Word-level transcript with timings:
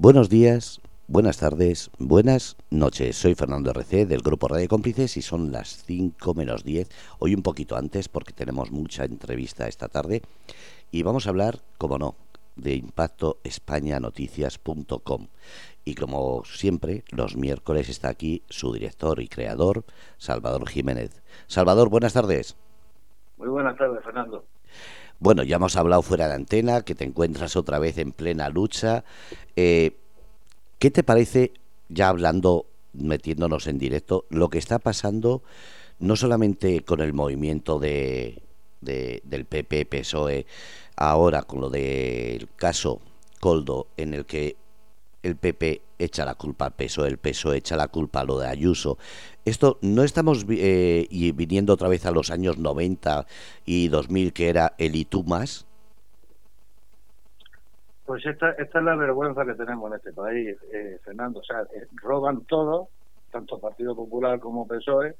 Buenos 0.00 0.28
días, 0.28 0.80
buenas 1.08 1.38
tardes, 1.38 1.90
buenas 1.98 2.56
noches. 2.70 3.16
Soy 3.16 3.34
Fernando 3.34 3.72
RC 3.72 4.06
del 4.06 4.22
Grupo 4.22 4.46
Radio 4.46 4.68
Cómplices 4.68 5.16
y 5.16 5.22
son 5.22 5.50
las 5.50 5.82
5 5.86 6.34
menos 6.34 6.62
10, 6.62 6.88
hoy 7.18 7.34
un 7.34 7.42
poquito 7.42 7.76
antes 7.76 8.08
porque 8.08 8.32
tenemos 8.32 8.70
mucha 8.70 9.04
entrevista 9.04 9.66
esta 9.66 9.88
tarde 9.88 10.22
y 10.92 11.02
vamos 11.02 11.26
a 11.26 11.30
hablar, 11.30 11.62
como 11.78 11.98
no, 11.98 12.14
de 12.54 12.76
impactoespañanoticias.com. 12.76 15.26
Y 15.84 15.96
como 15.96 16.44
siempre, 16.44 17.02
los 17.10 17.36
miércoles 17.36 17.88
está 17.88 18.08
aquí 18.08 18.44
su 18.48 18.72
director 18.72 19.20
y 19.20 19.26
creador, 19.26 19.82
Salvador 20.16 20.68
Jiménez. 20.68 21.24
Salvador, 21.48 21.88
buenas 21.88 22.12
tardes. 22.12 22.56
Muy 23.36 23.48
buenas 23.48 23.76
tardes, 23.76 24.04
Fernando. 24.04 24.44
Bueno, 25.20 25.42
ya 25.42 25.56
hemos 25.56 25.76
hablado 25.76 26.02
fuera 26.02 26.28
de 26.28 26.34
antena, 26.34 26.82
que 26.82 26.94
te 26.94 27.04
encuentras 27.04 27.56
otra 27.56 27.78
vez 27.78 27.98
en 27.98 28.12
plena 28.12 28.48
lucha. 28.48 29.04
Eh, 29.56 29.96
¿Qué 30.78 30.90
te 30.90 31.02
parece, 31.02 31.52
ya 31.88 32.08
hablando, 32.08 32.66
metiéndonos 32.92 33.66
en 33.66 33.78
directo, 33.78 34.26
lo 34.30 34.48
que 34.48 34.58
está 34.58 34.78
pasando 34.78 35.42
no 35.98 36.16
solamente 36.16 36.82
con 36.84 37.00
el 37.00 37.12
movimiento 37.12 37.78
de, 37.78 38.40
del 38.80 39.44
PP, 39.44 39.86
PSOE, 39.86 40.46
ahora 40.96 41.42
con 41.42 41.60
lo 41.60 41.70
del 41.70 42.48
caso 42.56 43.00
Coldo, 43.40 43.88
en 43.96 44.14
el 44.14 44.24
que 44.24 44.56
el 45.22 45.36
PP 45.36 45.82
echa 45.98 46.24
la 46.24 46.34
culpa 46.34 46.66
al 46.66 46.72
PSOE, 46.72 47.08
el 47.08 47.18
PSOE 47.18 47.58
echa 47.58 47.76
la 47.76 47.88
culpa 47.88 48.20
a 48.20 48.24
lo 48.24 48.38
de 48.38 48.46
Ayuso. 48.46 48.98
Esto 49.44 49.78
no 49.82 50.02
estamos 50.02 50.46
eh, 50.48 51.06
y 51.10 51.32
viniendo 51.32 51.72
otra 51.72 51.88
vez 51.88 52.06
a 52.06 52.10
los 52.10 52.30
años 52.30 52.58
90 52.58 53.26
y 53.64 53.88
2000 53.88 54.32
que 54.32 54.48
era 54.48 54.74
el 54.78 54.94
y 54.94 55.04
tú 55.04 55.24
más. 55.24 55.66
Pues 58.04 58.24
esta, 58.24 58.52
esta 58.52 58.78
es 58.78 58.84
la 58.84 58.96
vergüenza 58.96 59.44
que 59.44 59.54
tenemos 59.54 59.90
en 59.90 59.96
este 59.96 60.12
país, 60.12 60.56
eh, 60.72 60.98
Fernando. 61.04 61.40
O 61.40 61.44
sea, 61.44 61.60
eh, 61.74 61.86
roban 62.02 62.42
todo, 62.46 62.88
tanto 63.30 63.58
Partido 63.58 63.94
Popular 63.94 64.40
como 64.40 64.66
PSOE, 64.66 65.14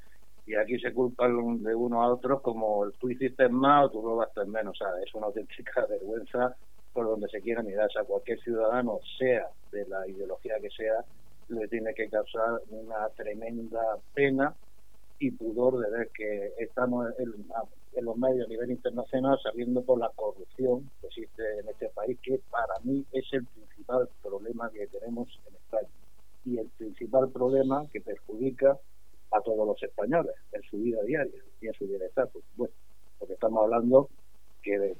y 0.47 0.55
aquí 0.55 0.79
se 0.79 0.91
culpan 0.91 1.61
de 1.61 1.75
uno 1.75 2.01
a 2.01 2.11
otro 2.11 2.41
como 2.41 2.89
tú 2.99 3.11
hiciste 3.11 3.47
más 3.49 3.85
o 3.85 3.89
tú 3.91 4.01
robaste 4.01 4.43
menos. 4.45 4.81
O 4.81 4.83
sea, 4.83 4.87
es 5.05 5.13
una 5.13 5.27
auténtica 5.27 5.85
vergüenza 5.89 6.55
por 6.93 7.05
donde 7.05 7.27
se 7.29 7.41
quiera 7.41 7.63
mirar. 7.63 7.87
O 7.87 7.91
sea, 7.91 8.03
cualquier 8.03 8.39
ciudadano, 8.41 8.99
sea 9.17 9.49
de 9.71 9.87
la 9.87 10.07
ideología 10.07 10.59
que 10.61 10.69
sea, 10.69 11.03
le 11.49 11.67
tiene 11.67 11.93
que 11.93 12.09
causar 12.09 12.61
una 12.69 13.09
tremenda 13.15 13.97
pena 14.13 14.55
y 15.19 15.31
pudor 15.31 15.79
de 15.79 15.89
ver 15.89 16.09
que 16.09 16.53
estamos 16.59 17.07
en, 17.17 17.33
los 18.05 18.17
medios 18.17 18.45
a 18.45 18.49
nivel 18.49 18.71
internacional 18.71 19.37
sabiendo 19.43 19.81
por 19.83 19.99
la 19.99 20.09
corrupción 20.15 20.89
que 21.01 21.07
existe 21.07 21.59
en 21.59 21.67
este 21.67 21.89
país, 21.89 22.17
que 22.21 22.39
para 22.49 22.79
mí 22.83 23.05
es 23.11 23.25
el 23.33 23.45
principal 23.45 24.07
problema 24.21 24.69
que 24.71 24.87
tenemos 24.87 25.27
en 25.47 25.55
España 25.55 25.89
y 26.45 26.57
el 26.59 26.69
principal 26.77 27.29
problema 27.29 27.85
que 27.91 27.99
perjudica 27.99 28.77
a 29.31 29.41
todos 29.41 29.67
los 29.67 29.83
españoles 29.83 30.35
en 30.53 30.61
su 30.63 30.77
vida 30.77 31.01
diaria 31.03 31.43
y 31.59 31.67
en 31.67 31.73
su 31.73 31.85
bienestar, 31.85 32.29
por 32.29 32.41
supuesto, 32.43 32.77
porque 33.17 33.33
estamos 33.33 33.63
hablando 33.63 34.09
que 34.63 34.95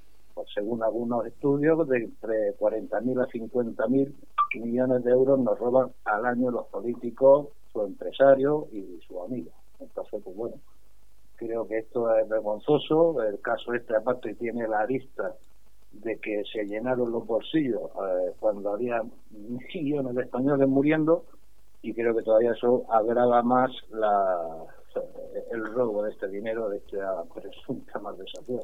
según 0.54 0.84
algunos 0.84 1.26
estudios, 1.26 1.88
de 1.88 1.98
entre 1.98 2.58
40.000 2.58 3.23
a 3.23 3.28
50.000 3.28 4.14
millones 4.56 5.04
de 5.04 5.12
euros 5.12 5.40
nos 5.40 5.58
roban 5.59 5.92
al 6.06 6.26
año 6.26 6.52
los 6.52 6.68
políticos, 6.68 7.50
su 7.72 7.82
empresario 7.82 8.67
y 8.72 9.00
sus 9.08 9.17
amigos. 9.26 9.54
Entonces, 9.80 10.22
pues 10.23 10.36
bueno, 10.36 10.56
creo 11.36 11.67
que 11.67 11.80
esto 11.80 12.14
es 12.16 12.28
vergonzoso. 12.28 13.22
El 13.23 13.40
caso 13.40 13.73
este, 13.73 13.95
aparte, 13.95 14.36
tiene 14.36 14.67
la 14.67 14.86
lista 14.86 15.36
de 15.92 16.17
que 16.20 16.44
se 16.52 16.66
llenaron 16.66 17.12
los 17.12 17.26
bolsillos 17.26 17.82
eh, 17.82 18.34
cuando 18.40 18.73
había 18.73 19.02
millones 19.32 20.16
de 20.16 20.22
españoles 20.22 20.67
muriendo 20.67 21.26
y 21.82 21.94
creo 21.94 22.16
que 22.16 22.23
todavía 22.23 22.52
eso 22.52 22.86
agrava 22.90 23.42
más 23.42 23.72
la, 23.90 24.66
el 25.52 25.73
robo 25.73 26.04
de 26.04 26.12
este 26.12 26.28
dinero 26.28 26.70
de 26.70 26.78
esta 26.78 27.23
presunta 27.33 27.99
malversación. 27.99 28.61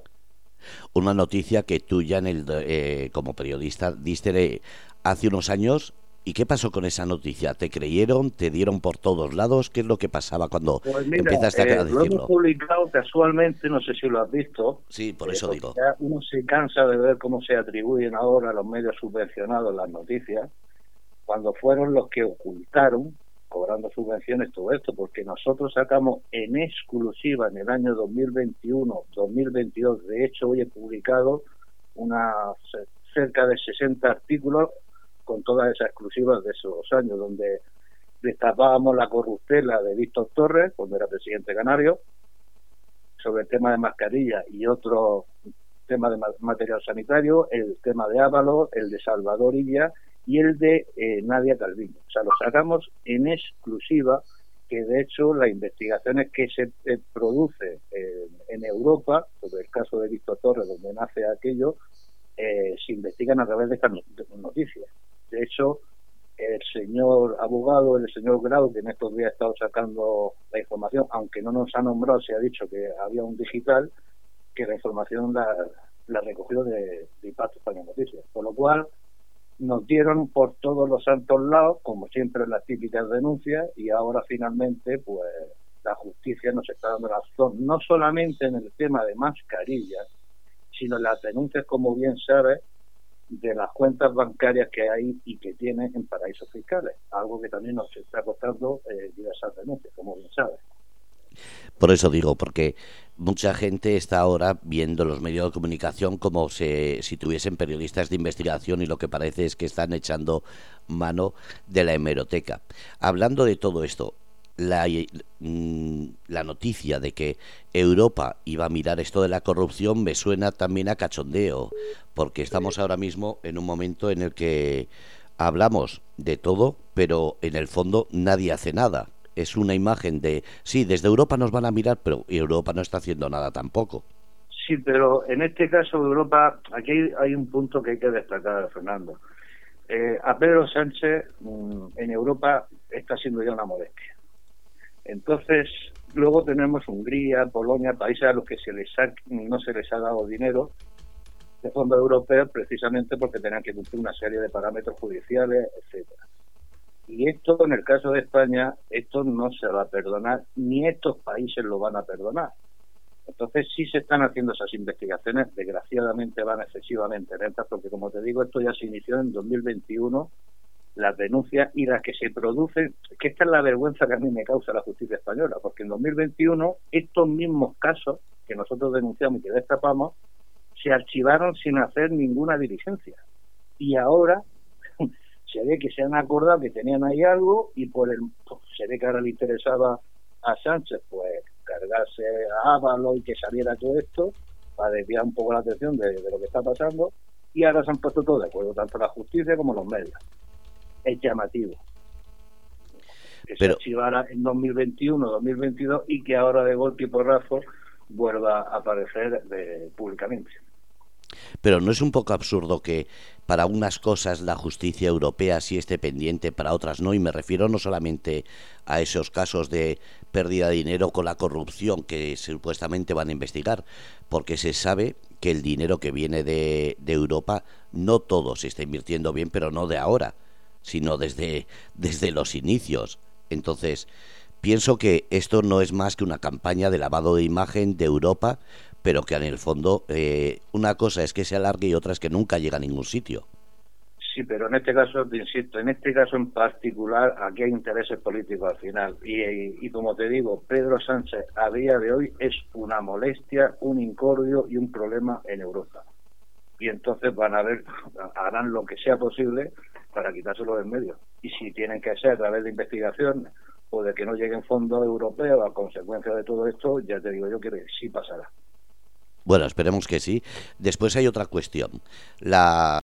Una 0.94 1.14
noticia 1.14 1.64
que 1.64 1.80
tú 1.80 2.02
ya 2.02 2.18
en 2.18 2.28
el, 2.28 2.46
eh, 2.50 3.10
como 3.12 3.34
periodista 3.34 3.92
diste 3.92 4.62
hace 5.04 5.28
unos 5.28 5.50
años 5.50 5.94
¿Y 6.28 6.34
qué 6.34 6.48
pasó 6.48 6.72
con 6.72 6.86
esa 6.86 7.06
noticia? 7.06 7.54
¿Te 7.54 7.70
creyeron? 7.70 8.32
¿Te 8.32 8.50
dieron 8.50 8.82
por 8.82 8.98
todos 8.98 9.36
lados? 9.36 9.70
¿Qué 9.70 9.82
es 9.82 9.86
lo 9.86 9.98
que 9.98 10.10
pasaba 10.10 10.50
cuando 10.50 10.80
pues 10.80 11.06
empezaste 11.06 11.62
a, 11.62 11.84
decirlo? 11.84 12.00
Lo 12.00 12.06
hemos 12.06 12.26
publicado 12.26 12.90
casualmente, 12.90 13.70
no 13.70 13.80
sé 13.80 13.94
si 13.94 14.08
lo 14.08 14.24
has 14.24 14.32
visto. 14.32 14.82
Sí, 14.90 15.14
por 15.14 15.30
eso 15.30 15.52
eh, 15.52 15.54
digo. 15.54 15.76
Uno 16.00 16.20
se 16.24 16.44
cansa 16.44 16.84
de 16.88 16.98
ver 16.98 17.20
cómo 17.20 17.44
se 17.44 17.56
atribuyen 17.56 18.16
ahora 18.16 18.50
a 18.50 18.54
los 18.54 18.66
medios 18.66 18.96
subvencionados 19.00 19.76
las 19.76 19.88
noticias, 19.88 20.50
cuando 21.26 21.54
fueron 21.54 21.94
los 21.94 22.10
que 22.10 22.24
ocultaron, 22.24 23.16
cobrando 23.56 23.90
subvenciones, 23.90 24.52
todo 24.52 24.74
esto, 24.74 24.94
porque 24.94 25.24
nosotros 25.24 25.72
sacamos 25.74 26.24
en 26.34 26.58
exclusiva 26.58 27.48
en 27.48 27.60
el 27.60 27.70
año 27.70 27.96
2021, 27.96 29.04
2022, 29.16 30.08
de 30.08 30.26
hecho 30.26 30.50
hoy 30.50 30.60
he 30.60 30.66
publicado 30.66 31.44
una 31.96 32.34
cerca 33.14 33.48
de 33.48 33.58
60 33.58 34.12
artículos 34.12 34.72
con 35.24 35.42
todas 35.42 35.74
esas 35.74 35.88
exclusivas 35.88 36.44
de 36.44 36.52
esos 36.52 36.86
años, 36.92 37.18
donde 37.18 37.62
destapábamos 38.22 38.94
la 38.94 39.08
corruptela 39.08 39.82
de 39.82 39.96
Víctor 39.96 40.32
Torres, 40.34 40.74
cuando 40.76 40.98
era 40.98 41.08
presidente 41.08 41.56
canario, 41.56 42.00
sobre 43.24 43.44
el 43.44 43.48
tema 43.48 43.72
de 43.72 43.78
mascarilla 43.78 44.44
y 44.50 44.68
otro 44.68 45.28
tema 45.88 46.10
de 46.10 46.18
material 46.40 46.82
sanitario, 46.86 47.48
el 47.52 47.78
tema 47.82 48.06
de 48.10 48.20
Ávalo, 48.20 48.68
el 48.74 48.90
de 48.90 49.00
Salvador 49.00 49.56
Illa 49.56 49.94
y 50.26 50.40
el 50.40 50.58
de 50.58 50.88
eh, 50.96 51.22
Nadia 51.22 51.58
Calviño. 51.58 52.00
O 52.08 52.12
sea, 52.12 52.24
lo 52.24 52.32
sacamos 52.44 52.90
en 53.06 53.28
exclusiva, 53.28 54.24
que 54.68 54.84
de 54.84 55.02
hecho 55.02 55.34
las 55.34 55.50
investigaciones 55.50 56.32
que 56.32 56.48
se 56.50 56.72
eh, 56.86 56.98
produce 57.14 57.80
eh, 57.92 58.28
en 58.48 58.66
Europa, 58.66 59.28
sobre 59.40 59.64
el 59.64 59.70
caso 59.70 60.00
de 60.00 60.10
Víctor 60.10 60.40
Torres, 60.42 60.68
donde 60.68 60.94
nace 60.94 61.26
aquello, 61.26 61.76
se 62.38 62.92
investigan 62.92 63.40
a 63.40 63.46
través 63.46 63.70
de 63.70 63.76
estas 63.76 63.94
noticias. 64.36 64.86
De 65.32 65.42
hecho, 65.42 65.80
el 66.38 66.60
señor 66.74 67.38
abogado, 67.40 67.98
el 67.98 68.12
señor 68.12 68.42
Grau, 68.42 68.74
que 68.74 68.80
en 68.80 68.90
estos 68.90 69.16
días 69.16 69.30
ha 69.30 69.34
estado 69.34 69.54
sacando 69.58 70.34
la 70.52 70.60
información, 70.60 71.06
aunque 71.12 71.42
no 71.42 71.54
nos 71.54 71.72
ha 71.76 71.82
nombrado, 71.82 72.20
se 72.20 72.36
ha 72.36 72.40
dicho 72.40 72.68
que 72.68 72.90
había 73.02 73.24
un 73.24 73.38
digital, 73.38 73.90
que 74.54 74.66
la 74.66 74.76
información 74.76 75.34
la, 75.34 75.48
la 76.08 76.20
recogió 76.20 76.66
de, 76.66 77.08
de 77.22 77.30
Impacto 77.30 77.60
España 77.60 77.84
Noticias. 77.84 78.26
Por 78.34 78.44
lo 78.44 78.54
cual, 78.54 78.86
nos 79.60 79.86
dieron 79.88 80.28
por 80.28 80.56
todos 80.56 80.90
los 80.90 81.04
santos 81.04 81.42
lados, 81.42 81.78
como 81.82 82.08
siempre 82.08 82.48
las 82.48 82.66
típicas 82.66 83.10
denuncias, 83.10 83.70
y 83.76 83.90
ahora 83.90 84.22
finalmente, 84.28 85.00
pues, 85.00 85.30
la 85.84 85.96
justicia 85.96 86.52
nos 86.52 86.68
está 86.70 86.90
dando 86.90 87.08
razón, 87.08 87.66
no 87.66 87.80
solamente 87.80 88.46
en 88.46 88.56
el 88.56 88.72
tema 88.74 89.06
de 89.06 89.16
mascarillas, 89.16 90.08
sino 90.78 90.98
en 90.98 91.04
las 91.04 91.22
denuncias, 91.22 91.66
como 91.66 91.96
bien 91.96 92.18
sabes, 92.18 92.62
de 93.30 93.56
las 93.56 93.72
cuentas 93.72 94.14
bancarias 94.14 94.70
que 94.72 94.90
hay 94.90 95.20
y 95.26 95.38
que 95.38 95.54
tienen 95.54 95.92
en 95.96 96.06
paraísos 96.06 96.50
fiscales, 96.52 96.96
algo 97.12 97.42
que 97.42 97.50
también 97.50 97.76
nos 97.76 97.96
está 97.96 98.22
costando 98.24 98.82
eh, 98.90 99.12
diversas 99.16 99.56
denuncias, 99.56 99.94
como 99.96 100.16
bien 100.16 100.30
sabes. 100.32 100.60
Por 101.78 101.92
eso 101.92 102.10
digo, 102.10 102.36
porque 102.36 102.76
mucha 103.18 103.54
gente 103.54 103.96
está 103.96 104.20
ahora 104.20 104.60
viendo 104.64 105.06
los 105.06 105.22
medios 105.22 105.46
de 105.46 105.52
comunicación 105.52 106.18
como 106.18 106.50
si 106.50 107.18
tuviesen 107.20 107.58
periodistas 107.58 108.10
de 108.10 108.18
investigación 108.18 108.82
y 108.82 108.86
lo 108.86 108.98
que 108.98 109.08
parece 109.08 109.46
es 109.46 109.56
que 109.56 109.66
están 109.66 109.94
echando 109.94 110.44
mano 110.88 111.34
de 111.68 111.84
la 111.84 111.94
hemeroteca. 111.94 112.62
Hablando 113.00 113.46
de 113.46 113.56
todo 113.56 113.84
esto, 113.84 114.16
la, 114.58 114.88
mm, 115.40 116.06
la, 116.28 116.44
noticia 116.44 117.00
de 117.00 117.14
que 117.14 117.38
Europa 117.74 118.38
iba 118.46 118.66
a 118.66 118.70
mirar 118.70 119.00
esto 119.00 119.22
de 119.22 119.28
la 119.28 119.42
corrupción 119.42 120.04
me 120.04 120.16
suena 120.16 120.52
también 120.52 120.88
a 120.90 120.96
cachondeo, 120.96 121.72
porque 122.14 122.42
estamos 122.42 122.80
ahora 122.80 122.98
mismo 122.98 123.40
en 123.44 123.58
un 123.58 123.66
momento 123.66 124.10
en 124.10 124.22
el 124.22 124.34
que 124.34 124.88
hablamos 125.38 126.02
de 126.18 126.38
todo, 126.38 126.78
pero 126.94 127.38
en 127.42 127.56
el 127.56 127.68
fondo 127.68 128.08
nadie 128.12 128.52
hace 128.52 128.72
nada. 128.72 129.10
Es 129.36 129.58
una 129.58 129.74
imagen 129.74 130.22
de, 130.22 130.44
sí, 130.64 130.86
desde 130.86 131.08
Europa 131.08 131.38
nos 131.38 131.52
van 131.52 131.66
a 131.66 131.72
mirar, 131.72 131.98
pero 132.02 132.26
Europa 132.28 132.74
no 132.74 132.82
está 132.82 132.98
haciendo 132.98 133.30
nada 133.30 133.52
tampoco. 133.52 134.04
Sí, 134.68 134.78
pero 134.78 135.28
en 135.28 135.42
este 135.42 135.70
caso 135.70 135.98
Europa, 135.98 136.60
aquí 136.72 137.12
hay 137.20 137.36
un 137.36 137.48
punto 137.52 137.82
que 137.84 137.92
hay 137.92 138.00
que 138.00 138.10
destacar, 138.10 138.70
Fernando. 138.72 139.20
Eh, 139.88 140.18
a 140.24 140.38
Pedro 140.38 140.68
Sánchez 140.68 141.26
mm, 141.42 141.88
en 141.98 142.12
Europa 142.12 142.68
está 142.90 143.16
siendo 143.18 143.44
ya 143.44 143.52
una 143.52 143.66
molestia 143.66 144.16
entonces, 145.06 145.70
luego 146.16 146.44
tenemos 146.44 146.88
Hungría, 146.88 147.46
Polonia, 147.46 147.94
países 147.94 148.24
a 148.24 148.34
los 148.34 148.44
que 148.44 148.58
se 148.58 148.74
les 148.74 148.90
no 149.28 149.60
se 149.60 149.72
les 149.72 149.92
ha 149.94 150.00
dado 150.00 150.26
dinero 150.26 150.72
de 151.62 151.70
fondos 151.72 152.00
europeos 152.00 152.50
precisamente 152.52 153.16
porque 153.16 153.40
tenían 153.40 153.62
que 153.62 153.74
cumplir 153.74 154.00
una 154.00 154.14
serie 154.14 154.40
de 154.40 154.50
parámetros 154.50 155.00
judiciales, 155.00 155.68
etcétera. 155.78 156.28
Y 157.08 157.30
esto, 157.30 157.64
en 157.66 157.74
el 157.74 157.84
caso 157.84 158.12
de 158.12 158.20
España, 158.20 158.74
esto 158.90 159.24
no 159.24 159.52
se 159.52 159.68
va 159.68 159.84
a 159.84 159.90
perdonar, 159.90 160.44
ni 160.56 160.88
estos 160.88 161.18
países 161.20 161.64
lo 161.64 161.80
van 161.80 161.96
a 161.96 162.04
perdonar. 162.04 162.50
Entonces 163.28 163.68
sí 163.76 163.86
se 163.88 164.00
están 164.00 164.22
haciendo 164.22 164.54
esas 164.54 164.74
investigaciones, 164.74 165.54
desgraciadamente 165.56 166.44
van 166.44 166.62
excesivamente 166.62 167.38
lentas, 167.38 167.66
porque 167.70 167.90
como 167.90 168.12
te 168.12 168.22
digo, 168.22 168.44
esto 168.44 168.62
ya 168.62 168.74
se 168.74 168.86
inició 168.86 169.20
en 169.20 169.32
2021 169.34 170.30
las 170.96 171.18
denuncias 171.18 171.72
y 171.74 171.86
las 171.86 172.02
que 172.02 172.14
se 172.14 172.30
producen, 172.30 172.96
que 173.20 173.28
esta 173.30 173.44
es 173.44 173.50
la 173.50 173.62
vergüenza 173.62 174.08
que 174.08 174.14
a 174.14 174.20
mí 174.20 174.30
me 174.32 174.44
causa 174.44 174.74
la 174.74 174.82
justicia 174.82 175.18
española, 175.18 175.58
porque 175.62 175.84
en 175.84 175.90
2021 175.90 176.76
estos 176.92 177.28
mismos 177.28 177.76
casos 177.80 178.20
que 178.48 178.56
nosotros 178.56 178.94
denunciamos 178.94 179.40
y 179.40 179.44
que 179.44 179.52
destapamos 179.52 180.14
se 180.82 180.92
archivaron 180.92 181.56
sin 181.56 181.80
hacer 181.80 182.12
ninguna 182.12 182.58
diligencia. 182.58 183.16
Y 183.78 183.98
ahora 183.98 184.44
se 185.52 185.64
ve 185.64 185.78
que 185.80 185.90
se 185.90 186.02
han 186.02 186.16
acordado 186.16 186.60
que 186.60 186.70
tenían 186.70 187.04
ahí 187.04 187.24
algo 187.24 187.72
y 187.76 187.88
por 187.88 188.12
el 188.12 188.20
se 188.78 188.88
ve 188.88 189.00
que 189.00 189.06
ahora 189.06 189.22
le 189.22 189.30
interesaba 189.30 190.00
a 190.44 190.56
Sánchez 190.64 191.02
pues 191.10 191.44
cargarse 191.64 192.24
a 192.64 192.76
Ávalo 192.76 193.16
y 193.16 193.22
que 193.22 193.36
saliera 193.36 193.76
todo 193.76 193.98
esto 194.00 194.34
para 194.76 194.92
desviar 194.92 195.24
un 195.24 195.34
poco 195.34 195.54
la 195.54 195.60
atención 195.60 195.98
de, 195.98 196.14
lo 196.30 196.38
que 196.38 196.46
está 196.46 196.62
pasando 196.62 197.12
y 197.54 197.64
ahora 197.64 197.84
se 197.84 197.92
han 197.92 197.98
puesto 197.98 198.22
todos 198.24 198.42
de 198.42 198.48
acuerdo, 198.48 198.74
tanto 198.74 198.98
la 198.98 199.08
justicia 199.08 199.56
como 199.56 199.74
los 199.74 199.86
medios. 199.86 200.14
Es 201.04 201.20
llamativo. 201.22 201.74
Que 203.48 203.56
se 203.56 203.66
archivara 203.66 204.26
en 204.30 204.44
2021, 204.44 205.26
2022 205.26 206.04
y 206.08 206.24
que 206.24 206.36
ahora 206.36 206.64
de 206.64 206.76
golpe 206.76 207.06
y 207.06 207.08
porrazo 207.08 207.62
vuelva 208.10 208.62
a 208.62 208.78
aparecer 208.78 209.44
de, 209.44 209.90
públicamente. 209.96 210.52
Pero 211.62 211.82
¿no 211.82 211.92
es 211.92 212.02
un 212.02 212.12
poco 212.12 212.34
absurdo 212.34 212.82
que 212.82 213.08
para 213.46 213.66
unas 213.66 214.00
cosas 214.00 214.42
la 214.42 214.56
justicia 214.56 215.08
europea 215.08 215.62
sí 215.62 215.78
esté 215.78 215.98
pendiente, 215.98 216.52
para 216.52 216.74
otras 216.74 217.02
no? 217.02 217.14
Y 217.14 217.20
me 217.20 217.32
refiero 217.32 217.70
no 217.70 217.80
solamente 217.80 218.46
a 218.86 219.02
esos 219.02 219.32
casos 219.32 219.70
de 219.70 220.00
pérdida 220.32 220.70
de 220.70 220.76
dinero 220.76 221.12
con 221.12 221.26
la 221.26 221.36
corrupción 221.36 222.04
que 222.04 222.36
supuestamente 222.38 223.14
van 223.14 223.30
a 223.30 223.34
investigar, 223.34 223.86
porque 224.30 224.58
se 224.58 224.74
sabe 224.74 225.16
que 225.40 225.52
el 225.52 225.62
dinero 225.62 226.00
que 226.00 226.12
viene 226.12 226.44
de, 226.44 226.98
de 227.00 227.14
Europa 227.14 227.64
no 227.92 228.20
todo 228.20 228.56
se 228.56 228.68
está 228.68 228.84
invirtiendo 228.84 229.32
bien, 229.32 229.50
pero 229.50 229.72
no 229.72 229.88
de 229.88 229.98
ahora, 229.98 230.36
sino 230.82 231.18
desde, 231.18 231.68
desde 231.94 232.32
los 232.32 232.56
inicios. 232.56 233.20
Entonces, 233.50 234.08
pienso 234.62 234.98
que 234.98 235.26
esto 235.30 235.62
no 235.62 235.82
es 235.82 235.94
más 235.94 236.16
que 236.16 236.24
una 236.24 236.40
campaña 236.40 236.90
de 236.90 236.98
lavado 236.98 237.36
de 237.36 237.44
imagen 237.44 237.98
de 237.98 238.06
Europa 238.06 238.60
pero 239.06 239.22
que 239.22 239.36
en 239.36 239.44
el 239.44 239.60
fondo 239.60 240.04
eh, 240.08 240.62
una 240.72 240.96
cosa 240.96 241.22
es 241.22 241.32
que 241.32 241.46
se 241.46 241.56
alargue 241.56 241.90
y 241.90 241.94
otra 241.94 242.12
es 242.12 242.20
que 242.20 242.32
nunca 242.32 242.58
llega 242.58 242.78
a 242.78 242.80
ningún 242.80 243.04
sitio. 243.04 243.44
Sí, 244.34 244.44
pero 244.44 244.68
en 244.68 244.74
este 244.74 244.96
caso, 244.96 245.24
te 245.28 245.38
insisto, 245.38 245.80
en 245.80 245.90
este 245.90 246.12
caso 246.12 246.36
en 246.36 246.50
particular, 246.50 247.36
aquí 247.40 247.62
hay 247.62 247.70
intereses 247.70 248.20
políticos 248.20 248.72
al 248.72 248.78
final. 248.80 249.16
Y, 249.24 249.88
como 249.92 250.16
te 250.16 250.28
digo, 250.28 250.64
Pedro 250.68 251.00
Sánchez 251.00 251.46
a 251.56 251.70
día 251.70 252.00
de 252.00 252.12
hoy 252.12 252.34
es 252.40 252.56
una 252.74 253.00
molestia, 253.00 253.76
un 253.82 254.02
incordio 254.02 254.66
y 254.68 254.76
un 254.76 254.92
problema 254.92 255.40
en 255.46 255.62
Europa. 255.62 256.04
Y 256.80 256.90
entonces 256.90 257.34
van 257.36 257.54
a 257.54 257.62
ver, 257.62 257.86
harán 258.34 258.74
lo 258.74 258.84
que 258.86 258.98
sea 258.98 259.18
posible 259.18 259.72
para 260.16 260.34
quitárselo 260.34 260.78
del 260.78 260.88
medio. 260.88 261.16
Y 261.44 261.52
si 261.52 261.72
tienen 261.72 262.02
que 262.02 262.16
ser 262.16 262.32
a 262.32 262.38
través 262.38 262.64
de 262.64 262.72
investigación 262.72 263.50
o 263.92 264.02
de 264.02 264.16
que 264.16 264.26
no 264.26 264.34
lleguen 264.34 264.64
fondos 264.64 265.06
europeos 265.06 265.64
a 265.64 265.72
consecuencia 265.72 266.34
de 266.34 266.44
todo 266.44 266.68
esto, 266.68 267.00
ya 267.02 267.20
te 267.22 267.30
digo 267.30 267.48
yo 267.48 267.60
que 267.60 267.70
sí 268.00 268.10
pasará. 268.10 268.50
Bueno, 269.46 269.66
esperemos 269.66 270.08
que 270.08 270.20
sí. 270.20 270.44
Después 270.80 271.16
hay 271.16 271.28
otra 271.28 271.46
cuestión. 271.46 272.02
La 272.40 273.00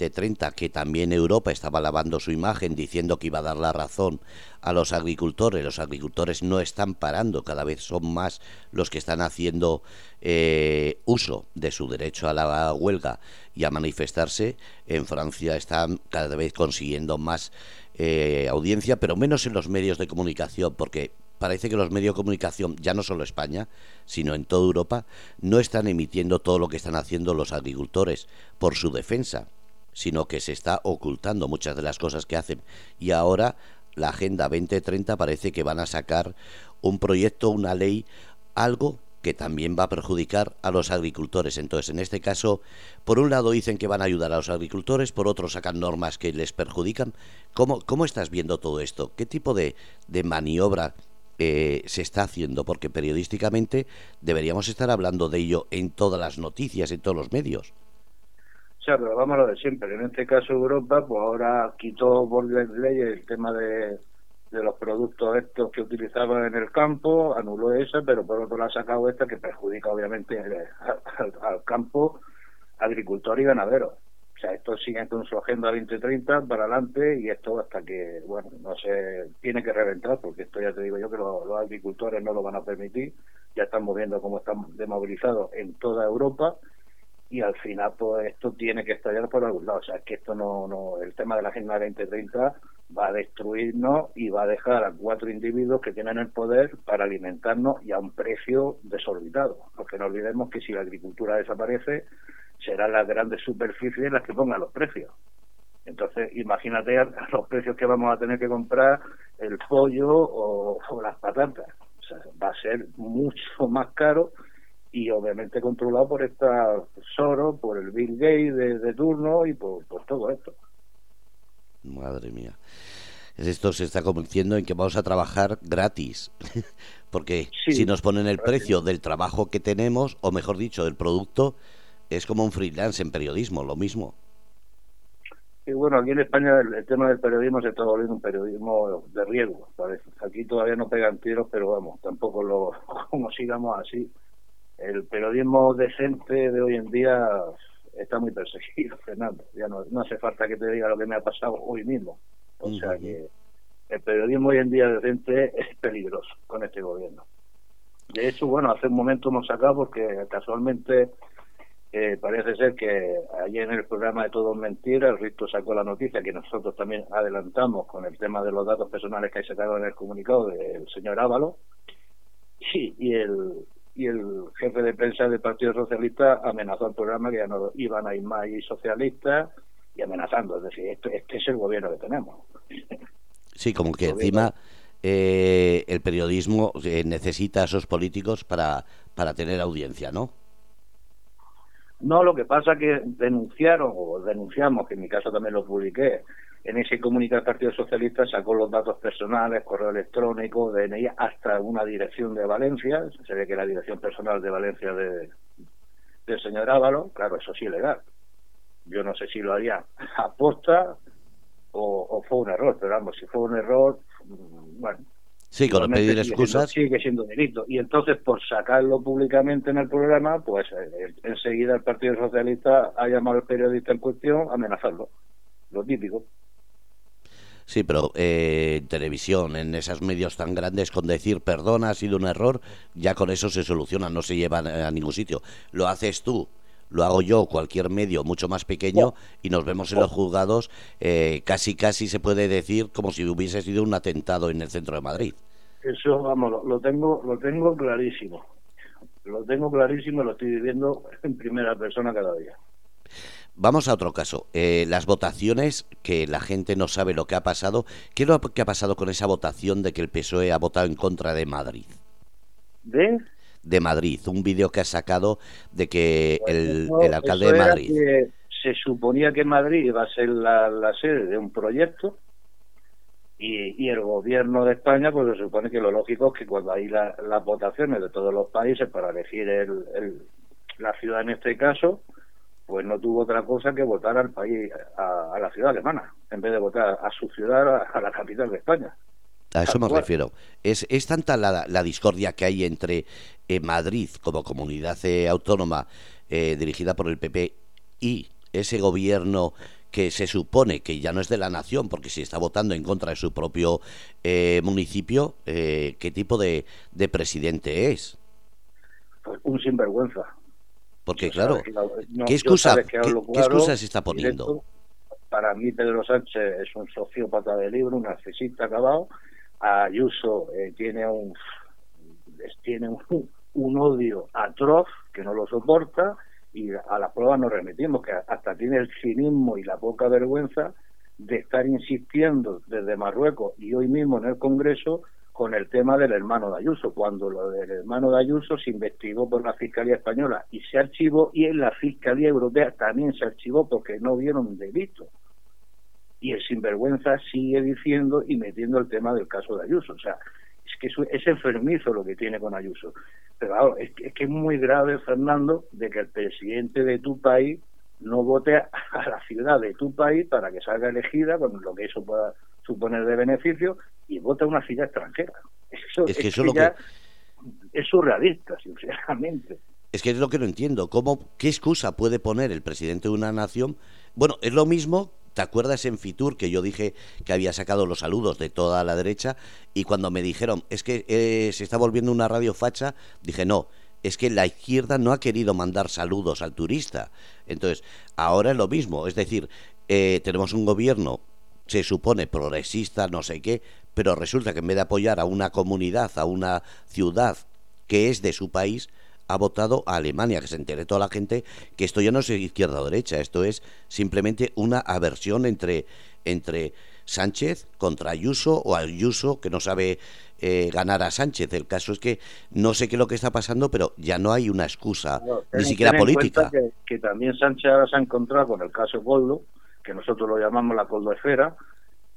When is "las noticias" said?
56.20-56.92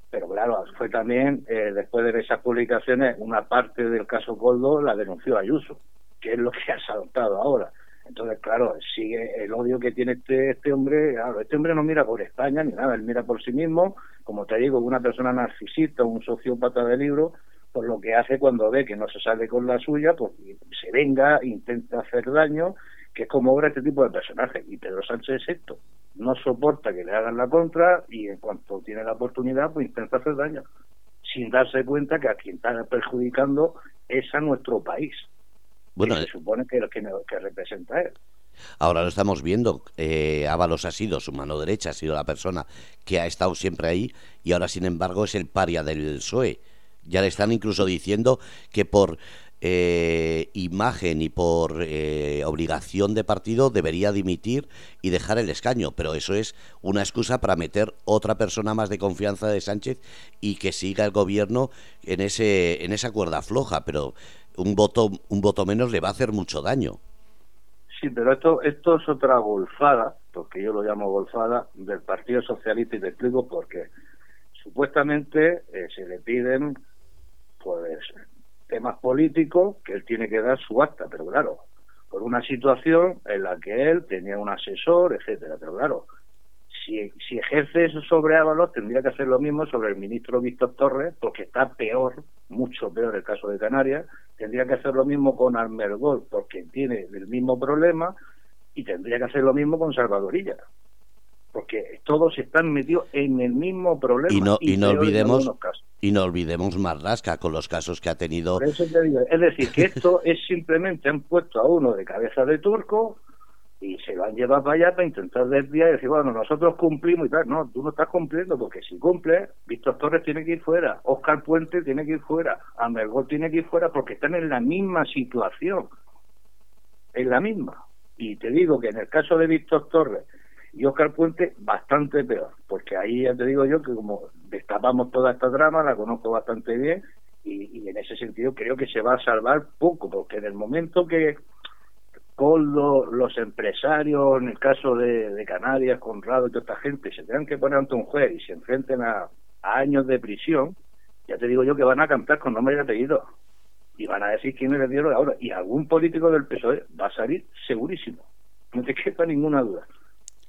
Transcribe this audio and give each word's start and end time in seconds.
pero 0.10 0.30
claro, 0.30 0.64
fue 0.78 0.90
también, 0.90 1.44
eh, 1.48 1.72
después 1.74 2.06
de 2.06 2.20
esas 2.20 2.40
publicaciones, 2.42 3.16
una 3.18 3.48
parte 3.48 3.90
del 3.90 4.06
caso 4.06 4.36
Goldo 4.36 4.82
la 4.82 4.96
denunció 4.96 5.38
Ayuso 5.38 5.80
que 6.24 6.34
es 6.34 6.40
lo 6.40 6.52
que 6.52 6.72
has 6.72 6.90
adoptado 6.90 7.38
ahora. 7.38 7.72
Entonces, 8.06 8.40
claro, 8.40 8.76
sigue 8.96 9.44
el 9.44 9.54
odio 9.54 9.80
que 9.80 9.92
tiene 9.92 10.14
este, 10.14 10.52
este 10.52 10.74
hombre. 10.74 11.14
Claro, 11.14 11.42
este 11.42 11.56
hombre 11.56 11.76
no 11.76 11.84
mira 11.84 12.06
por 12.06 12.22
España 12.22 12.64
ni 12.64 12.72
nada, 12.72 12.96
él 12.96 13.04
mira 13.04 13.24
por 13.24 13.42
sí 13.44 13.52
mismo. 13.52 13.96
Como 14.24 14.46
te 14.46 14.58
digo, 14.58 14.80
una 14.80 15.02
persona 15.02 15.34
narcisista, 15.34 16.04
un 16.04 16.22
sociópata 16.22 16.84
de 16.86 16.98
libro, 16.98 17.34
por 17.72 17.86
lo 17.86 18.00
que 18.00 18.16
hace 18.16 18.40
cuando 18.40 18.70
ve 18.72 18.86
que 18.86 18.96
no 18.96 19.08
se 19.08 19.20
sale 19.20 19.48
con 19.48 19.68
la 19.68 19.80
suya, 19.80 20.14
pues 20.14 20.32
se 20.82 20.92
venga, 20.92 21.40
intenta 21.44 22.00
hacer 22.00 22.32
daño, 22.32 22.76
que 23.14 23.24
es 23.24 23.30
como 23.30 23.54
obra 23.54 23.70
este 23.70 23.82
tipo 23.82 24.04
de 24.04 24.12
personajes. 24.12 24.64
Y 24.68 24.78
Pedro 24.78 25.02
Sánchez 25.04 25.42
es 25.42 25.58
esto. 25.58 25.78
No 26.16 26.36
soporta 26.36 26.94
que 26.94 27.04
le 27.04 27.14
hagan 27.14 27.38
la 27.38 27.48
contra 27.48 28.04
y 28.10 28.28
en 28.28 28.38
cuanto 28.38 28.82
tiene 28.82 29.04
la 29.04 29.14
oportunidad, 29.14 29.72
pues 29.72 29.88
intenta 29.88 30.18
hacer 30.18 30.36
daño. 30.36 30.64
Sin 31.34 31.50
darse 31.50 31.84
cuenta 31.86 32.20
que 32.20 32.30
a 32.30 32.36
quien 32.36 32.58
está 32.58 32.84
perjudicando 32.84 33.76
es 34.08 34.26
a 34.36 34.42
nuestro 34.42 34.84
país. 34.84 35.16
Bueno, 35.96 36.16
se 36.18 36.28
supone 36.28 36.66
que, 36.66 36.80
que, 36.92 37.04
que 37.28 37.40
representa 37.40 38.02
él. 38.02 38.14
Ahora 38.80 39.02
lo 39.02 39.08
estamos 39.08 39.42
viendo. 39.42 39.84
Eh, 39.98 40.48
Ábalos 40.48 40.86
ha 40.86 40.92
sido 40.92 41.20
su 41.20 41.32
mano 41.32 41.60
derecha, 41.60 41.92
ha 41.92 41.94
sido 41.94 42.16
la 42.16 42.24
persona 42.24 42.66
que 43.04 43.20
ha 43.20 43.26
estado 43.26 43.56
siempre 43.56 43.88
ahí 43.88 44.14
y 44.44 44.54
ahora, 44.54 44.68
sin 44.68 44.86
embargo, 44.86 45.26
es 45.26 45.36
el 45.36 45.48
paria 45.48 45.84
del 45.84 46.18
PSOE. 46.18 46.60
Ya 47.06 47.22
le 47.22 47.28
están 47.28 47.52
incluso 47.52 47.86
diciendo 47.86 48.40
que 48.72 48.86
por 48.86 49.18
eh, 49.66 50.50
imagen 50.54 51.22
y 51.22 51.30
por 51.30 51.84
eh, 51.88 52.44
obligación 52.46 53.14
de 53.14 53.24
partido 53.24 53.70
debería 53.70 54.12
dimitir 54.12 54.68
y 55.02 55.10
dejar 55.10 55.38
el 55.38 55.50
escaño, 55.50 55.92
pero 55.92 56.16
eso 56.16 56.34
es 56.34 56.54
una 56.82 57.02
excusa 57.02 57.40
para 57.40 57.56
meter 57.56 57.94
otra 58.04 58.38
persona 58.38 58.74
más 58.74 58.90
de 58.90 58.98
confianza 58.98 59.48
de 59.48 59.62
Sánchez 59.62 60.00
y 60.42 60.56
que 60.56 60.74
siga 60.74 61.06
el 61.06 61.12
gobierno 61.12 61.72
en 62.04 62.20
ese 62.20 62.84
en 62.84 62.92
esa 62.92 63.12
cuerda 63.12 63.42
floja, 63.42 63.86
pero 63.86 64.16
un 64.58 64.76
voto 64.76 65.10
un 65.30 65.42
voto 65.42 65.66
menos 65.66 65.92
le 65.92 66.00
va 66.00 66.10
a 66.10 66.12
hacer 66.12 66.32
mucho 66.32 66.62
daño. 66.62 67.00
Sí, 68.00 68.10
pero 68.10 68.34
esto, 68.34 68.62
esto 68.62 68.98
es 68.98 69.08
otra 69.08 69.38
golfada, 69.38 70.18
porque 70.34 70.62
yo 70.62 70.74
lo 70.74 70.84
llamo 70.84 71.10
golfada, 71.10 71.68
del 71.74 72.02
Partido 72.02 72.42
Socialista 72.42 72.98
y 72.98 73.00
te 73.00 73.08
explico 73.08 73.48
por 73.48 73.68
qué. 73.68 73.88
Supuestamente 74.62 75.64
eh, 75.72 75.88
se 75.96 76.06
le 76.06 76.20
piden 76.20 76.78
pues 77.64 78.00
temas 78.68 79.00
políticos 79.00 79.78
que 79.86 79.94
él 79.94 80.04
tiene 80.04 80.28
que 80.28 80.42
dar 80.42 80.60
su 80.60 80.82
acta, 80.82 81.06
pero 81.10 81.26
claro, 81.28 81.60
por 82.10 82.24
una 82.24 82.42
situación 82.42 83.22
en 83.26 83.44
la 83.44 83.58
que 83.58 83.90
él 83.90 84.06
tenía 84.06 84.38
un 84.38 84.50
asesor, 84.50 85.14
etcétera, 85.14 85.56
pero 85.60 85.78
claro, 85.78 86.06
si, 86.86 87.12
si 87.28 87.38
ejerce 87.38 87.86
eso 87.86 88.02
sobre 88.02 88.38
Ábalos, 88.38 88.72
tendría 88.72 89.02
que 89.02 89.10
hacer 89.10 89.28
lo 89.28 89.40
mismo 89.40 89.66
sobre 89.68 89.90
el 89.90 89.96
ministro 89.96 90.42
Víctor 90.42 90.74
Torres, 90.76 91.14
porque 91.20 91.44
está 91.44 91.74
peor, 91.74 92.24
mucho 92.50 92.92
peor 92.92 93.16
el 93.16 93.24
caso 93.24 93.48
de 93.48 93.60
Canarias. 93.60 94.06
Tendría 94.38 94.66
que 94.66 94.74
hacer 94.74 94.94
lo 94.94 95.06
mismo 95.06 95.36
con 95.36 95.58
Almergol, 95.58 96.26
porque 96.30 96.64
tiene 96.72 97.08
el 97.14 97.28
mismo 97.28 97.60
problema. 97.60 98.16
Y 98.76 98.84
tendría 98.84 99.20
que 99.20 99.26
hacer 99.26 99.44
lo 99.44 99.54
mismo 99.54 99.78
con 99.78 99.94
Salvadorilla, 99.94 100.58
porque 101.52 102.02
todos 102.04 102.36
están 102.40 102.74
metidos 102.74 103.06
en 103.14 103.40
el 103.40 103.54
mismo 103.54 104.00
problema. 104.00 104.36
Y 104.36 104.42
no, 104.42 104.58
y, 104.60 104.78
no 104.78 104.90
olvidemos 104.90 105.52
y 106.02 106.12
no 106.12 106.24
olvidemos 106.24 106.76
Marlasca 106.78 107.38
con 107.38 107.52
los 107.52 107.68
casos 107.68 108.02
que 108.02 108.10
ha 108.10 108.16
tenido. 108.16 108.60
es 108.60 109.40
decir, 109.40 109.72
que 109.72 109.84
esto 109.84 110.22
es 110.24 110.40
simplemente 110.48 111.08
han 111.08 111.22
puesto 111.22 111.62
a 111.62 111.68
uno 111.68 111.94
de 111.94 112.04
cabeza 112.04 112.46
de 112.46 112.58
turco 112.58 113.20
y 113.84 113.98
se 113.98 114.16
lo 114.16 114.24
han 114.24 114.34
llevado 114.34 114.64
para 114.64 114.76
allá 114.76 114.96
para 114.96 115.06
intentar 115.06 115.46
desviar 115.50 115.90
y 115.90 115.92
decir, 115.94 116.08
bueno, 116.08 116.32
nosotros 116.32 116.76
cumplimos 116.76 117.28
y 117.28 117.30
tal. 117.30 117.46
No, 117.50 117.70
tú 117.74 117.84
no 117.84 117.90
estás 117.90 118.08
cumpliendo 118.08 118.58
porque 118.58 118.82
si 118.82 118.98
cumples, 118.98 119.50
Víctor 119.68 119.98
Torres 119.98 120.24
tiene 120.24 120.46
que 120.46 120.54
ir 120.54 120.62
fuera, 120.62 121.02
Oscar 121.04 121.44
Puente 121.44 121.82
tiene 121.82 122.06
que 122.06 122.14
ir 122.14 122.22
fuera, 122.22 122.60
Amergol 122.78 123.28
tiene 123.28 123.52
que 123.52 123.58
ir 123.58 123.66
fuera 123.66 123.90
porque 123.90 124.14
están 124.14 124.36
en 124.36 124.48
la 124.48 124.62
misma 124.62 125.04
situación. 125.04 125.90
En 127.14 127.30
la 127.30 127.42
misma. 127.42 127.84
Y 128.18 128.38
te 128.38 128.52
digo 128.52 128.80
que 128.80 128.88
en 128.88 129.00
el 129.00 129.10
caso 129.10 129.38
de 129.38 129.48
Víctor 129.48 129.90
Torres 129.90 130.24
y 130.72 130.86
Oscar 130.86 131.12
Puente, 131.12 131.54
bastante 131.58 132.24
peor, 132.24 132.52
porque 132.70 132.96
ahí 132.96 133.24
ya 133.24 133.36
te 133.36 133.46
digo 133.46 133.66
yo 133.66 133.82
que 133.82 133.94
como 133.94 134.22
destapamos 134.48 135.12
toda 135.12 135.32
esta 135.32 135.52
trama, 135.52 135.84
la 135.84 135.98
conozco 135.98 136.32
bastante 136.32 136.78
bien 136.78 137.04
y, 137.44 137.80
y 137.80 137.90
en 137.90 137.98
ese 137.98 138.16
sentido 138.16 138.54
creo 138.54 138.78
que 138.78 138.88
se 138.88 139.02
va 139.02 139.16
a 139.16 139.24
salvar 139.24 139.66
poco, 139.78 140.10
porque 140.10 140.38
en 140.38 140.46
el 140.46 140.54
momento 140.54 141.06
que 141.06 141.36
con 142.36 142.74
los 142.74 143.38
empresarios, 143.38 144.42
en 144.42 144.50
el 144.50 144.60
caso 144.60 144.96
de, 144.96 145.44
Canarias, 145.46 146.00
Conrado 146.00 146.48
y 146.48 146.52
toda 146.52 146.62
esta 146.62 146.76
gente, 146.78 147.12
se 147.12 147.24
tengan 147.24 147.46
que 147.46 147.58
poner 147.58 147.78
ante 147.78 147.96
un 147.96 148.04
juez 148.04 148.32
y 148.34 148.40
se 148.46 148.54
enfrenten 148.54 149.02
a, 149.02 149.30
años 149.62 150.08
de 150.08 150.20
prisión, 150.20 150.76
ya 151.28 151.38
te 151.38 151.48
digo 151.48 151.64
yo 151.64 151.76
que 151.76 151.84
van 151.84 152.02
a 152.02 152.08
cantar 152.08 152.40
con 152.40 152.54
nombre 152.54 152.76
y 152.76 152.80
apellido. 152.80 153.24
Y 153.96 154.08
van 154.08 154.24
a 154.24 154.30
decir 154.30 154.56
quiénes 154.56 154.80
le 154.80 154.88
dieron 154.88 155.14
ahora. 155.14 155.36
Y 155.40 155.52
algún 155.52 155.88
político 155.88 156.32
del 156.32 156.48
PSOE 156.48 156.84
va 157.00 157.08
a 157.08 157.12
salir 157.12 157.46
segurísimo. 157.68 158.26
No 158.74 158.84
te 158.84 158.94
quepa 159.04 159.26
ninguna 159.26 159.62
duda. 159.62 159.88